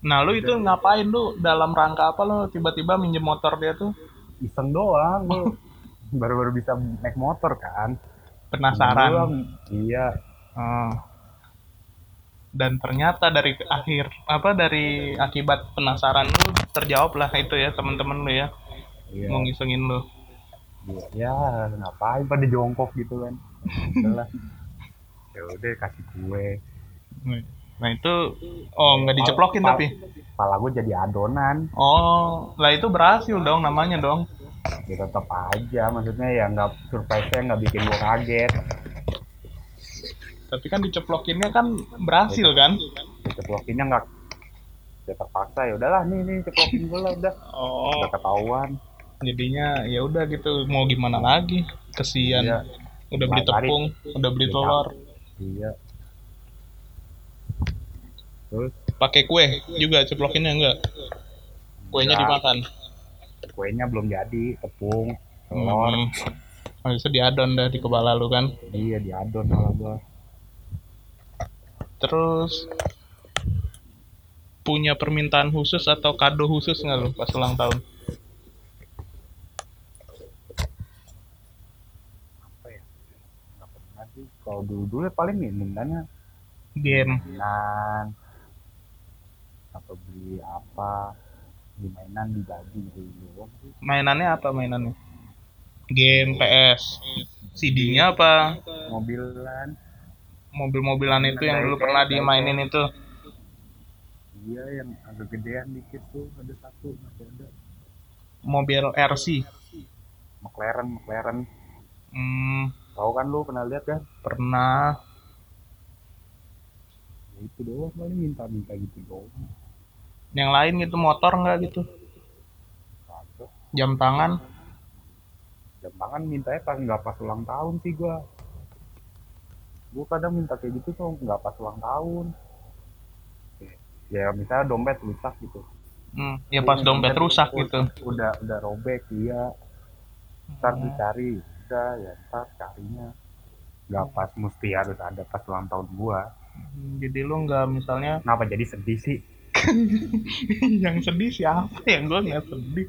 Nah, 0.00 0.24
lu 0.24 0.32
itu 0.32 0.48
ngapain 0.48 1.04
lu 1.04 1.36
dalam 1.36 1.76
rangka 1.76 2.16
apa 2.16 2.24
lu 2.24 2.48
tiba-tiba 2.48 2.96
minjem 2.96 3.20
motor 3.20 3.60
dia 3.60 3.76
tuh? 3.76 3.92
iseng 4.40 4.72
doang 4.72 5.28
gua 5.28 5.52
baru-baru 6.20 6.56
bisa 6.56 6.72
naik 6.72 7.12
motor 7.20 7.60
kan 7.60 8.00
Penasaran. 8.48 9.10
Doang. 9.12 9.32
iya 9.68 10.16
Oh. 10.50 10.90
Dan 12.50 12.82
ternyata 12.82 13.30
dari 13.30 13.54
akhir 13.54 14.10
apa 14.26 14.50
dari 14.58 15.14
akibat 15.14 15.76
penasaran 15.78 16.26
lu 16.26 16.50
terjawab 16.74 17.14
lah 17.14 17.30
itu 17.38 17.54
ya 17.54 17.70
temen-temen 17.70 18.26
lu 18.26 18.32
ya 18.34 18.50
iya 19.14 19.30
mau 19.30 19.44
ngisengin 19.46 19.86
lu. 19.86 20.02
Iya, 21.14 21.30
ya 21.30 21.34
ngapain 21.76 22.26
pada 22.26 22.48
jongkok 22.48 22.90
gitu 22.96 23.22
kan 23.22 23.36
ya 25.40 25.48
udah 25.48 25.72
kasih 25.78 26.04
kue 26.10 26.48
Nah 27.80 27.88
itu 27.88 28.14
oh 28.74 28.92
nggak 28.98 29.16
diceplokin 29.16 29.62
tapi. 29.62 29.88
kepala 30.30 30.56
gue 30.58 30.70
jadi 30.74 30.92
adonan 31.00 31.68
Oh, 31.72 32.52
lah 32.54 32.70
itu 32.70 32.86
berhasil 32.86 33.36
dong 33.38 33.60
namanya 33.60 33.96
dong. 33.96 34.28
ya 34.84 34.96
tetap 34.98 35.24
aja 35.26 35.88
maksudnya 35.88 36.28
ya 36.30 36.44
nggak 36.46 36.68
surprise 36.86 37.28
nya 37.30 37.40
nggak 37.46 37.60
bikin 37.62 37.80
gue 37.82 37.98
kaget 37.98 38.52
Tapi 40.46 40.66
kan 40.66 40.80
diceplokinnya 40.80 41.48
kan 41.48 41.66
berhasil 41.98 42.48
kan? 42.52 42.74
ceplokinnya 43.32 43.84
nggak 43.86 44.04
ya 45.06 45.14
terpaksa 45.14 45.60
ya 45.64 45.74
udahlah 45.74 46.02
nih 46.04 46.20
nih 46.20 46.36
ceplokin 46.42 46.82
gue 46.84 47.00
lah 47.00 47.12
udah 47.14 47.32
Oh, 47.50 47.96
udah 47.96 48.10
ketahuan 48.10 48.68
jadinya 49.20 49.66
ya 49.84 50.00
udah 50.00 50.24
gitu 50.26 50.64
mau 50.66 50.84
gimana 50.84 51.16
lagi? 51.18 51.64
Kesian. 51.92 52.40
Iya. 52.42 52.58
Udah 53.10 53.26
beli 53.26 53.42
tepung, 53.42 53.84
udah 54.12 54.30
beli 54.30 54.46
Iya. 54.46 54.54
telur, 54.54 54.86
iya 55.40 55.70
terus 58.46 58.70
pakai 58.96 59.24
kue 59.24 59.46
juga 59.74 60.02
ceplokinnya 60.02 60.52
enggak? 60.52 60.76
Kuenya 61.88 62.12
Enggak. 62.12 62.28
dimakan. 62.28 62.56
kuenya 63.50 63.84
belum 63.86 64.06
jadi 64.06 64.44
tepung 64.56 65.16
telur 65.48 65.90
Hmm. 65.90 66.06
Harusnya 66.80 67.10
diadon 67.10 67.54
dah 67.54 67.66
di 67.66 67.76
kepala 67.76 68.14
lu 68.14 68.26
kan. 68.26 68.54
iya 68.70 68.96
diadon 68.96 69.46
malah 69.46 69.72
gue 69.72 69.94
Terus 71.98 72.64
punya 74.60 74.94
permintaan 74.94 75.50
khusus 75.50 75.84
atau 75.84 76.14
kado 76.14 76.46
khusus 76.46 76.78
nggak 76.78 76.98
lu 76.98 77.10
pas 77.10 77.28
ulang 77.30 77.52
tahun? 77.54 77.78
apa 82.40 82.66
ya 82.68 82.80
nggak 83.56 83.68
pernah 83.68 84.04
sih 84.10 84.24
kalau 84.50 84.66
dulu 84.66 84.82
dulu 84.90 85.06
paling 85.14 85.38
nih 85.38 85.54
mintanya 85.54 86.10
Game. 86.74 87.18
mainan. 87.22 88.14
Atau 89.74 89.94
beli 90.06 90.38
apa. 90.42 91.14
Beli 91.78 91.88
mainan 91.94 92.26
di 92.34 92.42
baju 92.42 92.78
gitu 92.78 93.00
doang 93.34 93.50
Mainannya 93.82 94.26
apa 94.30 94.48
mainannya? 94.50 94.94
Game 95.90 96.38
PS. 96.38 97.02
CD-nya 97.58 98.14
apa? 98.14 98.58
mobilan. 98.90 99.74
Mobil-mobilan 100.50 101.22
itu 101.30 101.46
yang 101.46 101.62
dulu 101.62 101.78
pernah 101.78 102.06
dimainin 102.06 102.66
itu. 102.66 102.82
iya 104.50 104.82
yang 104.82 104.98
agak 105.06 105.30
gedean 105.30 105.74
dikit 105.74 106.02
tuh. 106.10 106.26
Ada 106.38 106.54
satu 106.58 106.94
masih 106.98 107.26
ada. 107.38 107.46
Mobil 108.42 108.82
RC 108.98 109.46
McLaren 110.42 110.86
McLaren. 110.98 111.38
Hmm, 112.10 112.74
tahu 112.96 113.10
kan 113.16 113.26
lu 113.32 113.40
pernah 113.46 113.64
lihat 113.66 113.84
kan? 113.86 114.00
Pernah. 114.24 114.98
Ya, 117.34 117.38
itu 117.46 117.60
doang 117.64 117.92
paling 117.96 118.18
minta-minta 118.18 118.72
gitu 118.76 118.98
doang. 119.08 119.30
Yang 120.30 120.50
lain 120.54 120.74
gitu 120.86 120.96
motor 121.00 121.32
nggak 121.42 121.58
gitu? 121.66 121.80
Kagak. 123.08 123.50
jam 123.74 123.90
tangan? 123.98 124.38
Jam 125.82 125.92
tangan 125.96 126.22
mintanya 126.28 126.60
pas 126.62 126.76
nggak 126.78 127.00
pas 127.02 127.16
ulang 127.24 127.42
tahun 127.48 127.74
sih 127.82 127.92
gua. 127.98 128.22
Gua 129.90 130.04
kadang 130.06 130.38
minta 130.38 130.54
kayak 130.54 130.78
gitu 130.78 130.94
tuh 130.94 131.18
nggak 131.18 131.40
pas 131.42 131.54
ulang 131.58 131.78
tahun. 131.82 132.26
Ya 134.10 134.34
misalnya 134.34 134.66
dompet 134.70 134.98
rusak 135.02 135.34
gitu. 135.42 135.62
Hmm, 136.10 136.42
ya 136.50 136.60
pas 136.66 136.82
dompet 136.82 137.14
rusak 137.14 137.48
gitu. 137.54 137.86
udah 138.02 138.30
udah 138.42 138.58
robek 138.62 139.02
iya. 139.14 139.54
Ntar 140.58 140.74
Hmm. 140.76 140.82
dicari 140.82 141.38
udah 141.70 141.90
ya 142.02 142.12
ntar 142.26 142.46
carinya. 142.58 143.14
Nggak 143.86 144.06
pas 144.10 144.30
mesti 144.34 144.68
harus 144.74 144.98
ada 144.98 145.22
pas 145.22 145.38
ulang 145.46 145.70
tahun 145.70 145.86
gua. 145.94 146.34
Hmm, 146.50 146.98
jadi 146.98 147.22
lu 147.22 147.46
nggak 147.46 147.70
misalnya 147.70 148.18
kenapa 148.26 148.42
jadi 148.50 148.64
sedih 148.66 148.98
sih? 148.98 149.18
Yang 150.82 150.96
sedih 151.06 151.30
siapa 151.30 151.78
yang 151.86 152.10
gue 152.10 152.20
nggak 152.26 152.42
sedih? 152.42 152.86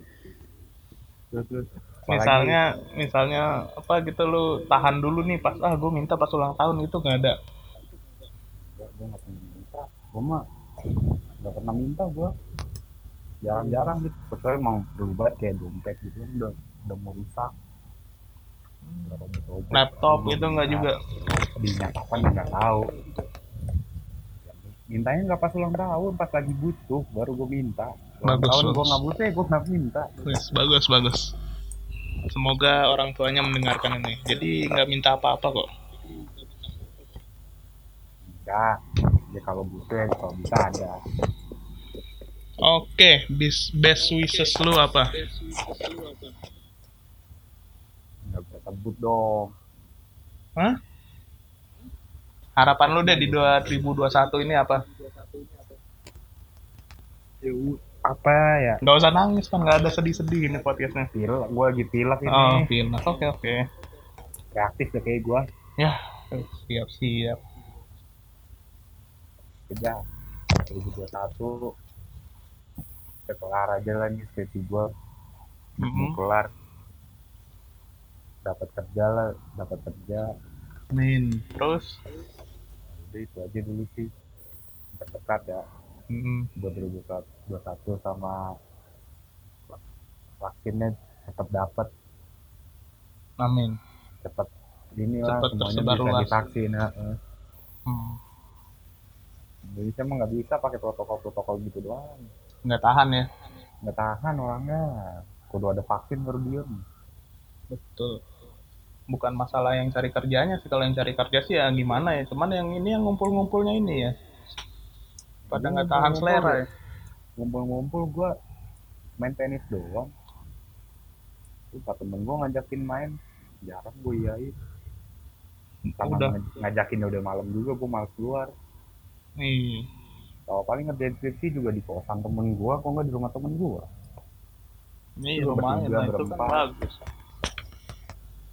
Terus 1.30 1.46
terus 1.46 1.68
apalagi- 1.70 2.10
misalnya 2.10 2.62
misalnya 2.98 3.44
apa 3.78 3.94
gitu 4.02 4.24
lu 4.26 4.46
tahan 4.66 4.98
dulu 4.98 5.22
nih 5.22 5.38
pas 5.38 5.54
ah 5.62 5.78
gue 5.78 5.92
minta 5.94 6.18
pas 6.18 6.32
ulang 6.34 6.58
tahun 6.58 6.82
itu 6.82 6.98
nggak 6.98 7.18
ada. 7.22 7.34
Gua 8.78 8.88
gua 8.98 9.06
nggak 9.14 9.22
pernah 9.22 9.42
minta. 9.46 9.82
Gua 10.10 10.22
mah 10.26 10.44
nggak 11.38 11.54
pernah 11.54 11.74
minta 11.78 12.04
gua. 12.10 12.30
Jarang-jarang 13.42 13.98
gitu. 14.06 14.18
Kecuali 14.30 14.56
emang 14.58 14.78
berubah 14.98 15.30
kayak 15.38 15.56
dompet 15.62 15.96
gitu 16.02 16.18
udah 16.38 16.52
udah 16.90 16.98
mau 16.98 17.14
rusak. 17.14 17.52
Laptop 19.72 20.18
Gua 20.26 20.34
itu 20.36 20.46
nggak 20.46 20.68
minta. 20.68 20.76
juga. 20.76 20.94
dinyatakan 21.62 22.20
nggak 22.26 22.50
tahu. 22.50 22.82
Mintanya 24.92 25.22
nggak 25.32 25.40
pas 25.40 25.54
ulang 25.56 25.76
tahun 25.78 26.12
pas 26.20 26.32
lagi 26.36 26.54
butuh 26.58 27.02
baru 27.16 27.32
gue 27.38 27.48
minta. 27.48 27.88
Ulang 28.20 28.40
Bagus, 28.42 28.50
tahun 28.50 28.64
gue 28.76 28.86
nggak 28.92 29.04
butuh 29.06 29.24
ya 29.24 29.32
gue 29.32 29.46
nggak 29.48 29.64
minta. 29.72 30.04
Wis, 30.28 30.44
bagus 30.52 30.86
bagus. 30.92 31.20
Semoga 32.34 32.92
orang 32.92 33.16
tuanya 33.16 33.42
mendengarkan 33.42 34.04
ini. 34.04 34.20
Jadi 34.28 34.68
nggak 34.68 34.88
minta 34.90 35.16
apa-apa 35.16 35.48
kok. 35.48 35.70
Enggak 38.42 38.78
ya 39.32 39.42
kalau 39.48 39.64
butuh 39.64 39.96
ya 39.96 40.08
kalau 40.12 40.34
bisa 40.36 40.58
ada. 40.60 40.92
Oke 42.62 43.26
bis 43.32 43.72
best 43.74 44.12
wishes 44.12 44.54
lu 44.60 44.76
apa? 44.76 45.08
nggak 45.08 45.30
bisa 45.40 46.30
sebut 48.72 48.96
dong. 48.98 49.48
Hah? 50.56 50.76
harapan 52.52 52.90
lu 52.92 53.02
deh 53.08 53.16
di 53.16 53.32
2021 53.32 54.44
ini 54.44 54.54
apa? 54.60 54.84
Ya, 57.40 57.52
apa 58.04 58.38
ya? 58.60 58.76
Nggak 58.84 58.98
usah 59.02 59.12
nangis 59.16 59.48
kan? 59.48 59.64
Nggak 59.64 59.82
ada 59.82 59.90
sedih-sedih 59.90 60.52
ini 60.52 60.60
podcastnya. 60.60 61.08
Pilek 61.10 61.48
gue 61.48 61.66
lagi 61.72 61.86
pilek 61.88 62.20
ini. 62.28 62.32
Oh 62.32 62.60
film 62.68 62.92
oke 63.00 63.26
oke. 63.40 63.56
Reaktif 64.52 64.92
ya 64.92 65.00
kayak 65.00 65.22
gue 65.24 65.42
ya 65.80 65.92
siap 66.68 66.88
siap 67.00 67.40
kerja 69.72 69.94
2021 70.68 71.10
udah 73.22 73.36
kelar 73.40 73.68
aja 73.80 73.92
lah 73.96 74.08
nih 74.12 74.28
skripsi 74.32 74.60
gue 74.68 74.86
Mm-mm. 75.80 76.12
kelar 76.20 76.52
dapat 78.42 78.70
kerja 78.74 79.06
lah 79.06 79.28
dapat 79.58 79.80
kerja. 79.86 80.22
Amin. 80.92 81.40
terus? 81.56 82.02
Udah 83.10 83.22
itu 83.22 83.38
aja 83.40 83.60
dulu 83.64 83.84
sih. 83.96 84.08
Terdekat 85.00 85.42
ya. 85.48 85.62
Mm, 86.12 86.52
buat 86.60 86.74
2021 87.48 88.04
sama 88.04 88.60
vaksinnya 90.42 90.92
tetap 91.30 91.48
dapat. 91.48 91.88
Amin. 93.40 93.80
Cepat 94.20 94.48
ini 95.00 95.24
lah 95.24 95.40
semuanya 95.48 95.82
bisa 95.88 96.04
luas. 96.04 96.22
divaksin 96.28 96.72
ya. 96.76 96.88
Hmm, 97.82 98.14
Indonesia 99.72 100.04
mah 100.04 100.16
nggak 100.22 100.32
bisa 100.36 100.54
pakai 100.60 100.80
protokol-protokol 100.84 101.56
gitu 101.72 101.80
doang. 101.80 102.20
Nggak 102.68 102.82
tahan 102.84 103.08
ya? 103.16 103.26
Nggak 103.82 103.96
tahan 103.96 104.36
orangnya. 104.36 104.84
Kudu 105.48 105.72
ada 105.72 105.84
vaksin 105.84 106.28
baru 106.28 106.40
diem 106.44 106.72
betul. 107.72 108.20
Bukan 109.08 109.34
masalah 109.36 109.80
yang 109.80 109.88
cari 109.92 110.12
kerjanya 110.12 110.60
sih 110.60 110.68
kalau 110.68 110.84
yang 110.84 110.96
cari 110.96 111.16
kerja 111.16 111.40
sih 111.48 111.56
ya 111.56 111.72
gimana 111.72 112.20
ya 112.20 112.28
cuman 112.28 112.52
yang 112.52 112.70
ini 112.76 112.96
yang 112.96 113.04
ngumpul-ngumpulnya 113.08 113.74
ini 113.80 113.96
ya. 114.08 114.12
Pada 115.48 115.68
nggak 115.68 115.88
tahan 115.88 116.14
selera 116.20 116.52
ya. 116.64 116.68
ngumpul-ngumpul 117.40 118.12
gua 118.12 118.30
main 119.16 119.34
tenis 119.36 119.64
doang. 119.72 120.12
Satu 121.72 122.04
temen 122.04 122.28
gua 122.28 122.46
ngajakin 122.46 122.82
main 122.84 123.10
jarang 123.64 123.96
gue 124.04 124.16
iyain. 124.28 124.56
Karena 125.96 126.16
udah. 126.20 126.30
ngajakinnya 126.62 127.08
udah 127.08 127.22
malam 127.24 127.48
juga 127.56 127.72
gua 127.80 127.90
males 127.90 128.12
keluar. 128.20 128.48
Nih 129.40 129.88
kalau 130.52 130.68
paling 130.68 130.84
ngerjain 130.92 131.16
skripsi 131.16 131.48
juga 131.56 131.72
di 131.72 131.80
kosan 131.80 132.20
temen 132.20 132.60
gua 132.60 132.84
kok 132.84 132.92
nggak 132.92 133.08
di 133.08 133.14
rumah 133.16 133.32
temen 133.32 133.56
gua? 133.56 133.88
Ini 135.20 135.44
Itu 135.44 135.56
lumayan 135.56 135.88
bertiga, 135.88 135.96
lah 135.96 136.06
itu 136.08 136.24
kan 136.28 136.40
bagus 136.52 136.94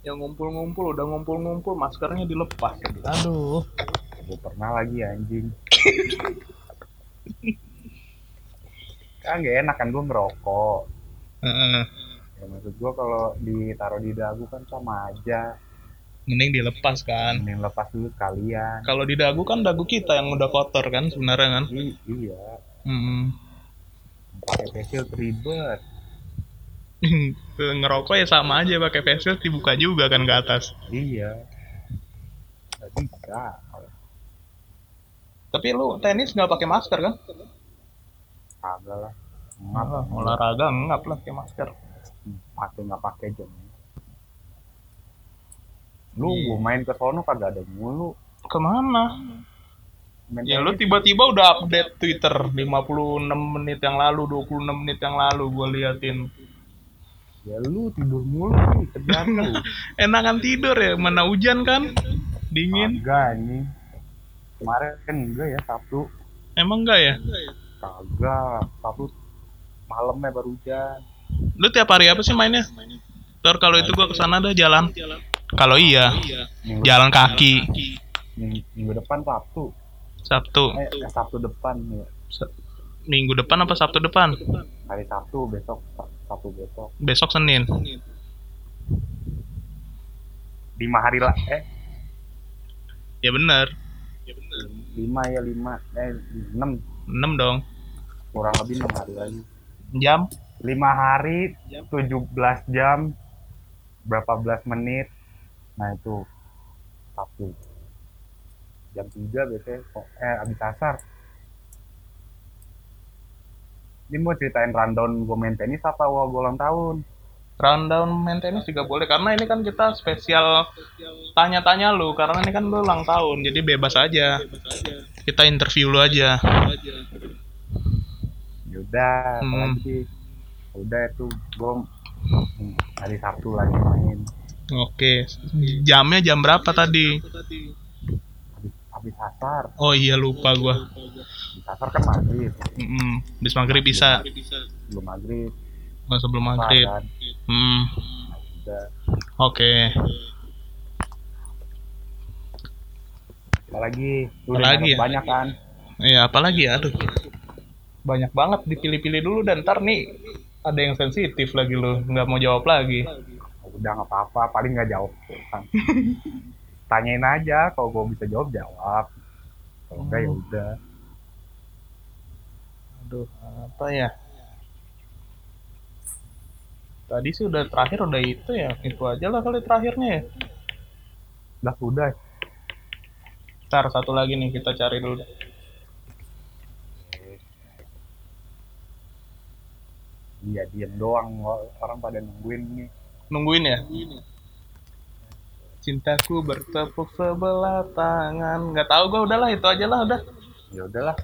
yang 0.03 0.15
ngumpul-ngumpul 0.15 0.95
udah 0.95 1.03
ngumpul-ngumpul 1.03 1.75
maskernya 1.75 2.23
dilepas. 2.23 2.79
Aduh. 3.03 3.67
Gue 4.23 4.37
pernah 4.39 4.79
lagi 4.79 5.03
anjing. 5.03 5.51
Kan 9.19 9.43
gak 9.43 9.57
enak 9.61 9.75
kan 9.75 9.91
gue 9.91 9.99
ngerokok. 9.99 10.79
Heeh. 11.43 11.83
ya 12.39 12.47
maksud 12.47 12.71
gue 12.71 12.91
kalau 12.95 13.35
ditaruh 13.43 13.99
di 13.99 14.15
dagu 14.15 14.47
kan 14.47 14.63
sama 14.71 15.11
aja. 15.11 15.59
Mending 16.23 16.55
dilepas 16.55 17.03
kan. 17.03 17.43
Mending 17.43 17.59
lepas 17.59 17.91
dulu 17.91 18.07
sekalian. 18.15 18.79
Kalau 18.87 19.03
di 19.03 19.19
dagu 19.19 19.43
kan 19.43 19.59
dagu 19.59 19.83
kita 19.83 20.15
yang 20.15 20.31
udah 20.31 20.47
kotor 20.47 20.87
kan 20.87 21.11
sebenarnya 21.11 21.61
kan. 21.61 21.65
I- 21.75 21.99
iya. 22.07 22.63
Hmm. 22.87 23.35
pakai 24.39 24.71
facial 24.71 25.03
ribet 25.19 25.83
ngerokok 27.79 28.15
ya 28.19 28.27
sama 28.27 28.63
aja 28.63 28.75
pakai 28.79 29.01
face 29.03 29.23
shield 29.23 29.39
dibuka 29.39 29.75
juga 29.79 30.11
kan 30.11 30.27
ke 30.27 30.33
atas. 30.35 30.75
Iya. 30.91 31.47
Gak 32.79 32.89
bisa. 32.95 33.41
Tapi 35.49 35.67
lu 35.73 35.97
tenis 35.97 36.35
nggak 36.35 36.51
pakai 36.51 36.67
masker 36.69 36.99
kan? 37.01 37.13
Kagak 38.59 38.97
lah. 38.99 39.13
Ngap 39.59 39.87
Ah, 39.91 40.03
olahraga 40.07 40.67
ngap 40.71 41.01
lah 41.03 41.17
pakai 41.19 41.33
masker? 41.35 41.67
Pakai 42.55 42.81
nggak 42.85 43.01
pakai 43.01 43.27
jam. 43.35 43.49
Lu 46.19 46.29
Iya. 46.35 46.43
gue 46.51 46.57
main 46.59 46.81
ke 46.83 46.93
sono 46.99 47.23
kagak 47.23 47.55
ada 47.55 47.61
mulu. 47.65 48.13
Ke 48.43 48.59
mana? 48.59 49.15
Main 50.29 50.45
ya 50.45 50.61
lu 50.61 50.77
tiba-tiba 50.77 51.25
udah 51.31 51.45
update 51.57 51.97
Twitter 51.97 52.33
56 52.53 53.25
menit 53.33 53.79
yang 53.81 53.97
lalu 53.97 54.29
26 54.29 54.77
menit 54.85 54.99
yang 55.01 55.15
lalu 55.17 55.43
gue 55.49 55.67
liatin 55.79 56.17
ya 57.47 57.55
lu 57.63 57.87
tidur 57.95 58.21
mulu 58.21 58.51
sih 58.55 58.87
kerjaan 58.91 59.27
lu 59.31 59.47
enakan 59.95 60.37
tidur 60.43 60.75
ya 60.75 60.99
mana 60.99 61.23
hujan 61.23 61.63
kan 61.63 61.95
dingin 62.51 62.99
Kagak 62.99 63.39
ini. 63.39 63.59
Kemarin 64.59 64.91
kan 65.07 65.15
enggak 65.15 65.47
ya 65.55 65.59
Sabtu. 65.63 65.99
emang 66.59 66.83
enggak 66.83 66.99
ya 66.99 67.13
Kagak. 67.79 68.67
Sabtu 68.83 69.07
malamnya 69.87 70.29
baru 70.29 70.51
hujan. 70.53 70.99
lu 71.55 71.69
tiap 71.69 71.89
hari 71.89 72.09
apa 72.09 72.21
sih 72.21 72.33
mainnya 72.33 72.65
Ntar 73.39 73.55
kalau 73.61 73.79
itu 73.79 73.95
gua 73.95 74.11
ke 74.11 74.15
sana 74.17 74.43
dah 74.43 74.51
jalan 74.51 74.91
kalau 75.55 75.79
iya 75.79 76.11
Minggu, 76.61 76.83
jalan 76.83 77.09
kaki 77.09 77.63
minggu, 78.35 78.59
minggu 78.75 78.91
depan 78.99 79.23
Sabtu. 79.23 79.71
Sabtu 80.21 80.65
Eh, 80.75 80.85
eh, 80.91 81.09
Sabtu 81.09 81.39
depan 81.39 81.79
ya. 81.89 82.05
Minggu 83.07 83.33
depan 83.33 83.63
apa 83.63 83.73
Sabtu 83.73 83.97
depan 84.03 84.35
Hari 84.85 85.07
Sabtu 85.07 85.47
besok 85.47 85.79
Sabtu 86.29 86.53
besok. 86.53 86.89
besok 86.99 87.29
Senin 87.31 87.65
Lima 90.77 90.99
hari 91.01 91.19
lah. 91.19 91.35
Eh, 91.49 91.61
ya 93.19 93.31
bener 93.31 93.67
lima 94.95 95.21
ya 95.25 95.41
lima. 95.41 95.73
Eh, 95.93 96.11
enam. 96.53 96.79
6 97.03 97.31
dong 97.35 97.57
Kurang 98.29 98.53
lebih 98.61 98.75
enam 98.77 98.91
hari 98.93 99.13
lagi. 99.13 99.41
jam 99.97 100.19
Lima 100.59 100.91
hari, 100.91 101.55
17 101.87 102.19
jam, 102.67 103.15
berapa 104.03 104.35
belas 104.37 104.59
menit. 104.65 105.07
Nah 105.73 105.95
itu 105.95 106.27
Sabtu. 107.13 107.55
Jam 108.91 109.07
3 109.07 109.47
biasanya. 109.47 109.79
kok- 109.89 110.11
Eh, 110.17 110.35
abis 110.37 110.59
asar. 110.61 110.95
Ini 114.09 114.17
mau 114.17 114.33
ceritain 114.33 114.73
rundown 114.73 115.29
gue 115.29 115.37
main 115.37 115.53
tenis 115.53 115.85
apa 115.85 116.01
gua 116.09 116.25
ulang 116.25 116.57
tahun? 116.57 117.05
Rundown 117.59 118.09
main 118.23 118.39
tenis 118.39 118.63
juga 118.65 118.87
boleh 118.87 119.05
karena 119.05 119.35
ini 119.35 119.45
kan 119.45 119.61
kita 119.61 119.91
spesial 119.93 120.65
tanya-tanya 121.35 121.91
lu 121.91 122.15
karena 122.15 122.39
ini 122.41 122.51
kan 122.55 122.65
lu 122.65 122.81
ulang 122.81 123.03
tahun 123.05 123.45
jadi 123.45 123.59
bebas 123.61 123.93
aja. 123.99 124.39
Kita 125.27 125.43
interview 125.45 125.91
lu 125.91 125.99
aja. 125.99 126.39
Yaudah 128.71 129.43
Hmm. 129.43 129.75
apalagi 129.75 130.07
udah 130.73 131.01
itu 131.11 131.25
gue 131.29 131.73
hari 132.97 133.17
Sabtu 133.19 133.49
lagi 133.53 133.75
main. 133.75 134.17
Oke 134.73 135.27
jamnya 135.83 136.23
jam 136.23 136.39
berapa 136.39 136.69
tadi? 136.71 137.19
Habis 137.19 138.73
habis 138.89 139.15
asar. 139.19 139.63
Oh 139.77 139.91
iya 139.91 140.15
lupa 140.15 140.55
gua. 140.55 140.75
habis 140.87 141.27
asar 141.69 141.87
kan 141.89 142.01
maghrib. 142.03 142.51
Mm, 142.75 143.13
bis 143.37 143.53
maghrib 143.53 143.81
bisa. 143.81 144.21
Belum 144.87 145.03
maghrib. 145.03 145.51
Oh, 146.05 146.17
sebelum 146.17 146.43
maghrib. 146.43 146.85
kan? 146.85 147.03
Hmm 147.45 147.81
oke. 149.39 149.71
Apalagi 153.65 154.11
lu 154.43 154.53
Apalagi 154.53 154.81
udah 154.83 154.89
ya? 154.89 154.97
banyak 154.99 155.23
kan? 155.25 155.47
Iya, 155.99 156.19
apalagi 156.25 156.61
ya, 156.65 156.77
aduh. 156.77 156.93
Banyak 158.01 158.31
banget 158.31 158.59
dipilih-pilih 158.65 159.21
dulu 159.21 159.39
dan 159.43 159.61
ntar 159.61 159.77
nih 159.79 160.09
ada 160.61 160.79
yang 160.79 160.95
sensitif 160.95 161.51
lagi 161.53 161.73
lu, 161.73 162.01
nggak 162.03 162.25
mau 162.25 162.37
jawab 162.37 162.65
lagi. 162.65 163.05
udah 163.69 163.95
nggak 163.95 164.09
apa-apa 164.11 164.49
paling 164.51 164.75
nggak 164.75 164.89
jawab. 164.89 165.13
Kan. 165.49 165.63
tanyain 166.89 167.21
aja 167.21 167.69
kalau 167.71 167.89
gue 167.89 168.11
bisa 168.11 168.25
jawab 168.25 168.49
jawab. 168.49 169.05
Kalau 169.87 170.01
enggak 170.03 170.19
ya 170.19 170.27
Hmm. 170.27 170.39
udah 170.39 170.69
Aduh, 173.09 173.25
apa 173.41 173.89
ya? 173.89 174.13
Tadi 177.09 177.29
sih 177.33 177.49
udah 177.49 177.65
terakhir 177.65 178.05
udah 178.05 178.21
itu 178.21 178.53
ya, 178.53 178.69
itu 178.85 179.01
aja 179.01 179.33
lah 179.33 179.41
kali 179.41 179.65
terakhirnya 179.65 180.09
ya. 180.13 180.21
udah 181.65 181.75
udah 181.81 182.09
Ntar 183.65 183.89
satu 183.89 184.13
lagi 184.13 184.37
nih 184.37 184.53
kita 184.53 184.77
cari 184.77 185.01
dulu. 185.01 185.25
iya 190.45 190.69
diem 190.69 190.93
doang 191.01 191.33
orang 191.81 191.97
pada 191.97 192.21
nungguin 192.21 192.61
nih 192.77 192.89
Nungguin 193.33 193.63
ya? 193.65 193.77
Cintaku 195.81 196.45
bertepuk 196.45 197.09
sebelah 197.17 197.89
tangan. 197.97 198.69
Nggak 198.69 198.85
tahu 198.85 199.03
gua 199.09 199.25
udahlah 199.25 199.49
itu 199.49 199.65
aja 199.65 199.85
lah 199.89 200.05
udah. 200.05 200.21
ya 200.77 200.85
udahlah 200.85 201.17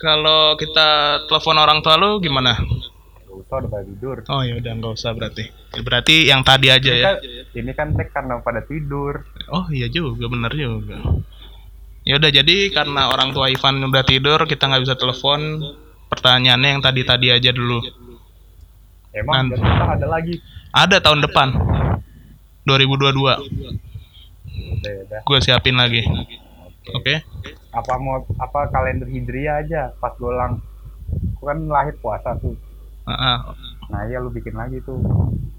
Kalau 0.00 0.56
kita 0.56 0.88
telepon 1.28 1.56
orang 1.56 1.78
tua 1.80 1.94
lu 1.94 2.18
gimana? 2.18 2.56
gak 2.56 3.36
usah 3.38 3.56
udah 3.60 3.70
pada 3.70 3.84
tidur 3.84 4.16
Oh 4.26 4.42
ya 4.42 4.54
udah 4.56 4.72
nggak 4.74 4.92
usah 4.92 5.10
berarti. 5.12 5.44
Ya, 5.70 5.80
berarti 5.80 6.14
yang 6.26 6.40
tadi 6.42 6.66
aja 6.66 6.90
ini 6.90 6.98
ya. 6.98 7.04
kan, 7.06 7.16
ini 7.54 7.72
kan 7.72 7.88
tag 7.94 8.08
karena 8.10 8.34
pada 8.40 8.60
tidur 8.60 9.22
Oh 9.46 9.68
iya 9.70 9.86
juga, 9.86 10.26
bener 10.26 10.50
juga. 10.50 10.96
Ya 12.00 12.16
udah 12.16 12.30
jadi 12.32 12.72
karena 12.72 13.06
orang 13.06 13.30
tua 13.30 13.46
Ivan 13.46 13.84
udah 13.84 14.02
tidur, 14.02 14.40
kita 14.44 14.66
nggak 14.66 14.82
bisa 14.82 14.96
telepon. 14.96 15.60
Pertanyaannya 16.08 16.68
yang 16.74 16.82
tadi-tadi 16.82 17.30
aja 17.30 17.50
dulu. 17.50 17.78
emang 19.12 19.34
Nan- 19.36 19.50
besok 19.52 19.68
ada 19.90 20.06
lagi 20.06 20.34
Ada 20.70 20.96
tahun 20.98 21.20
depan, 21.20 21.48
2022. 22.62 23.10
udah 23.10 23.36
ya 24.86 25.00
udah 25.06 25.20
Gue 25.22 25.38
siapin 25.38 25.74
lagi. 25.74 26.02
Oke. 26.90 27.20
apa 27.70 27.94
mau 27.96 28.18
apa 28.34 28.66
kalender 28.68 29.06
hijriah 29.06 29.60
aja 29.60 29.94
pas 29.96 30.10
ulang 30.18 30.58
gue 31.10 31.44
kan 31.44 31.58
lahir 31.64 31.94
puasa 31.96 32.34
tuh 32.36 32.56
Ah, 33.02 33.12
ah. 33.12 33.38
nah 33.88 34.04
iya 34.04 34.18
lu 34.18 34.28
bikin 34.28 34.52
lagi 34.52 34.78
tuh 34.80 34.98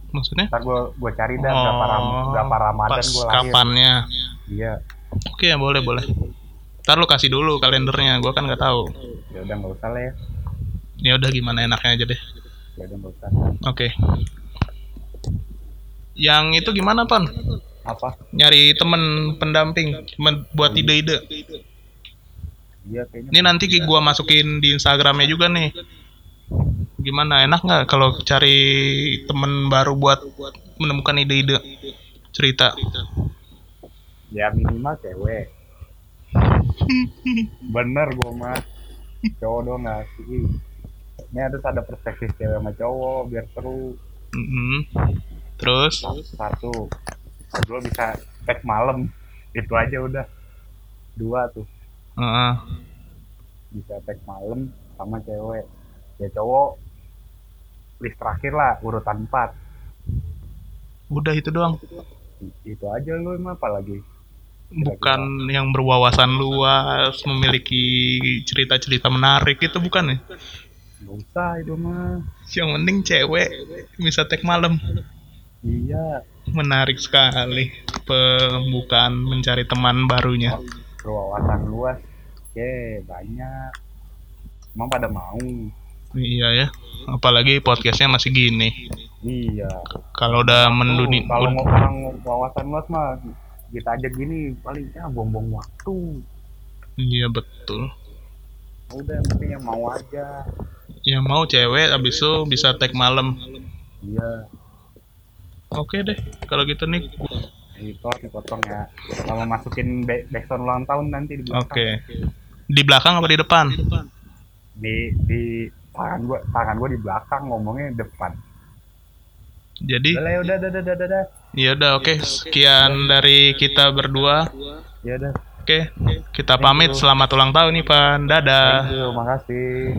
Maksudnya? 0.10 0.48
ntar 0.48 0.60
gue 0.60 0.80
gue 0.94 1.12
cari 1.14 1.36
dah 1.38 1.52
berapa 1.52 1.84
ram 1.86 2.04
berapa 2.30 2.56
ramadan 2.62 2.90
Oh, 2.90 2.98
pas 2.98 3.08
gue 3.08 3.24
lahir 3.24 3.36
kapannya? 3.48 3.94
iya 4.48 4.74
Oke, 5.28 5.52
boleh 5.54 5.80
boleh. 5.80 6.06
Ntar 6.82 6.96
lu 6.96 7.06
kasih 7.06 7.28
dulu 7.28 7.60
kalendernya, 7.60 8.18
gue 8.18 8.32
kan 8.32 8.44
nggak 8.44 8.60
tahu. 8.60 8.88
ya 9.30 9.40
udah 9.42 9.56
nggak 9.58 9.72
usah 9.74 9.90
lah 9.90 10.02
ya 10.02 10.12
Ya 11.02 11.12
udah 11.16 11.30
gimana 11.30 11.60
enaknya 11.62 11.92
aja 11.94 12.06
deh. 12.08 12.22
ya 12.74 12.84
udah 12.86 12.98
nggak 12.98 13.12
usah 13.14 13.30
Oke. 13.66 13.88
Yang 16.14 16.44
itu 16.58 16.70
gimana 16.74 17.04
pan? 17.06 17.28
Apa 17.82 18.14
Nyari 18.32 18.78
temen 18.78 19.02
pendamping 19.38 19.90
men- 20.18 20.46
buat 20.54 20.72
ide-ide. 20.74 21.18
iya 22.86 23.06
kayaknya 23.10 23.30
Ini 23.34 23.40
nanti 23.42 23.66
gua 23.82 24.02
masukin 24.02 24.62
di 24.62 24.74
Instagramnya 24.74 25.26
juga 25.26 25.50
nih. 25.50 25.74
Gimana 27.02 27.42
enak 27.46 27.62
nggak 27.66 27.84
kalau 27.90 28.14
cari 28.22 28.58
temen 29.26 29.68
baru 29.68 29.98
buat 29.98 30.22
menemukan 30.78 31.18
ide-ide 31.18 31.58
cerita? 32.32 32.74
ya 34.32 34.48
minimal 34.56 34.96
cewek 35.04 35.52
bener 37.68 38.08
gue 38.16 38.32
mah 38.32 38.56
cowok 39.44 39.60
dong 39.68 39.84
nggak 39.84 40.08
sih 40.16 40.48
ini 41.32 41.40
harus 41.40 41.60
ada 41.68 41.84
perspektif 41.84 42.32
cewek 42.40 42.56
sama 42.56 42.72
cowok 42.72 43.28
biar 43.28 43.46
seru 43.52 44.00
Mm-mm. 44.32 44.88
Terus? 45.60 46.00
satu 46.32 46.88
gue 47.60 47.80
bisa 47.84 48.06
tag 48.48 48.60
malam 48.64 49.12
itu 49.52 49.74
aja 49.76 49.98
udah 50.00 50.26
dua 51.14 51.52
tuh 51.52 51.68
Heeh. 52.16 52.54
bisa 53.72 53.96
tag 54.04 54.20
malam 54.24 54.72
sama 54.96 55.20
cewek 55.24 55.66
ya 56.18 56.28
cowok 56.32 56.70
list 58.00 58.18
terakhir 58.18 58.54
lah 58.54 58.74
urutan 58.82 59.28
4 59.28 59.52
udah 61.12 61.34
itu 61.36 61.52
doang. 61.52 61.76
itu 62.64 62.86
aja 62.88 63.12
lu 63.20 63.36
emang 63.36 63.54
apalagi 63.54 64.00
Bukan 64.72 65.52
yang 65.52 65.76
berwawasan 65.76 66.40
luas, 66.40 67.20
memiliki 67.28 67.84
cerita-cerita 68.48 69.12
menarik 69.12 69.60
itu 69.60 69.76
bukan 69.84 70.16
ya? 70.16 70.18
nggak 71.02 71.16
usah 71.20 71.50
itu 71.60 71.74
mah 71.76 72.24
Yang 72.48 72.70
penting 72.80 72.98
cewek 73.04 73.48
bisa 74.00 74.24
tag 74.24 74.40
malam. 74.48 74.80
iya 75.62 76.24
Menarik 76.48 76.98
sekali 76.98 77.70
pembukaan 78.04 79.14
mencari 79.16 79.64
teman 79.64 80.06
barunya. 80.06 80.58
berwawasan 80.98 81.66
luas 81.66 81.98
oke 82.54 82.72
banyak 83.04 83.74
emang 84.72 84.86
pada 84.88 85.08
mau 85.08 85.38
Iya 86.12 86.48
ya. 86.54 86.68
Apalagi 87.08 87.58
podcastnya 87.58 88.06
masih 88.08 88.30
gini. 88.30 88.70
iya 89.22 89.66
Kalau 90.12 90.42
udah 90.42 90.70
menduni, 90.70 91.24
Oh, 91.24 91.30
kalau 91.32 91.50
orang 91.58 91.96
wawasan 92.22 92.66
luas 92.68 92.86
mah 92.86 93.18
kita 93.72 93.96
aja 93.96 94.08
gini 94.08 94.52
paling 94.60 94.92
ya 94.92 95.08
buang-buang 95.08 95.56
waktu 95.56 96.20
iya 97.00 97.26
betul. 97.26 97.88
udah 98.92 99.14
yang 99.16 99.26
penting 99.26 99.50
yang 99.50 99.64
mau 99.64 99.82
aja 99.88 100.44
Yang 101.02 101.24
mau 101.24 101.42
cewek 101.44 101.88
abis 101.90 102.20
itu 102.20 102.32
bisa 102.46 102.76
tag 102.76 102.92
malam. 102.92 103.40
iya 104.04 104.46
Oke 105.72 106.04
deh, 106.04 106.20
kalau 106.52 106.68
gitu 106.68 106.84
nih. 106.84 107.08
itu 107.82 108.06
dipotong 108.22 108.62
ya 108.62 108.86
kalau 109.26 109.42
masukin 109.50 110.06
back 110.06 110.30
backsound 110.30 110.62
ulang 110.62 110.86
tahun 110.86 111.10
nanti 111.10 111.42
di 111.42 111.44
belakang 111.50 111.66
Oke. 111.66 111.88
Di 112.70 112.82
belakang 112.86 113.14
apa 113.18 113.26
di 113.26 113.38
depan? 113.42 113.66
di 114.82 115.14
di 115.26 115.42
tangan 115.94 116.22
gua 116.30 116.40
tangan 116.54 116.76
gua 116.78 116.90
di 116.90 117.00
belakang 117.02 117.42
ngomongnya 117.50 117.94
depan 117.98 118.32
Jadi, 119.82 120.14
udah 120.14 120.30
ya 120.30 120.40
udah 120.46 120.56
udah 120.62 120.70
udah 120.70 120.82
udah, 120.86 121.08
udah 121.10 121.24
ya 121.58 121.70
udah 121.74 121.90
oke. 121.98 122.14
Sekian 122.22 123.10
dari 123.10 123.58
kita 123.58 123.90
berdua. 123.90 124.46
ya 125.02 125.18
udah 125.18 125.34
Oke, 125.62 125.90
kita 126.34 126.58
pamit. 126.58 126.94
Selamat 126.94 127.34
ulang 127.34 127.50
tahun 127.54 127.82
Ivan. 127.82 128.30
Dadah. 128.30 128.86
thank 128.86 128.94
you 128.94 129.10
makasih 129.14 129.98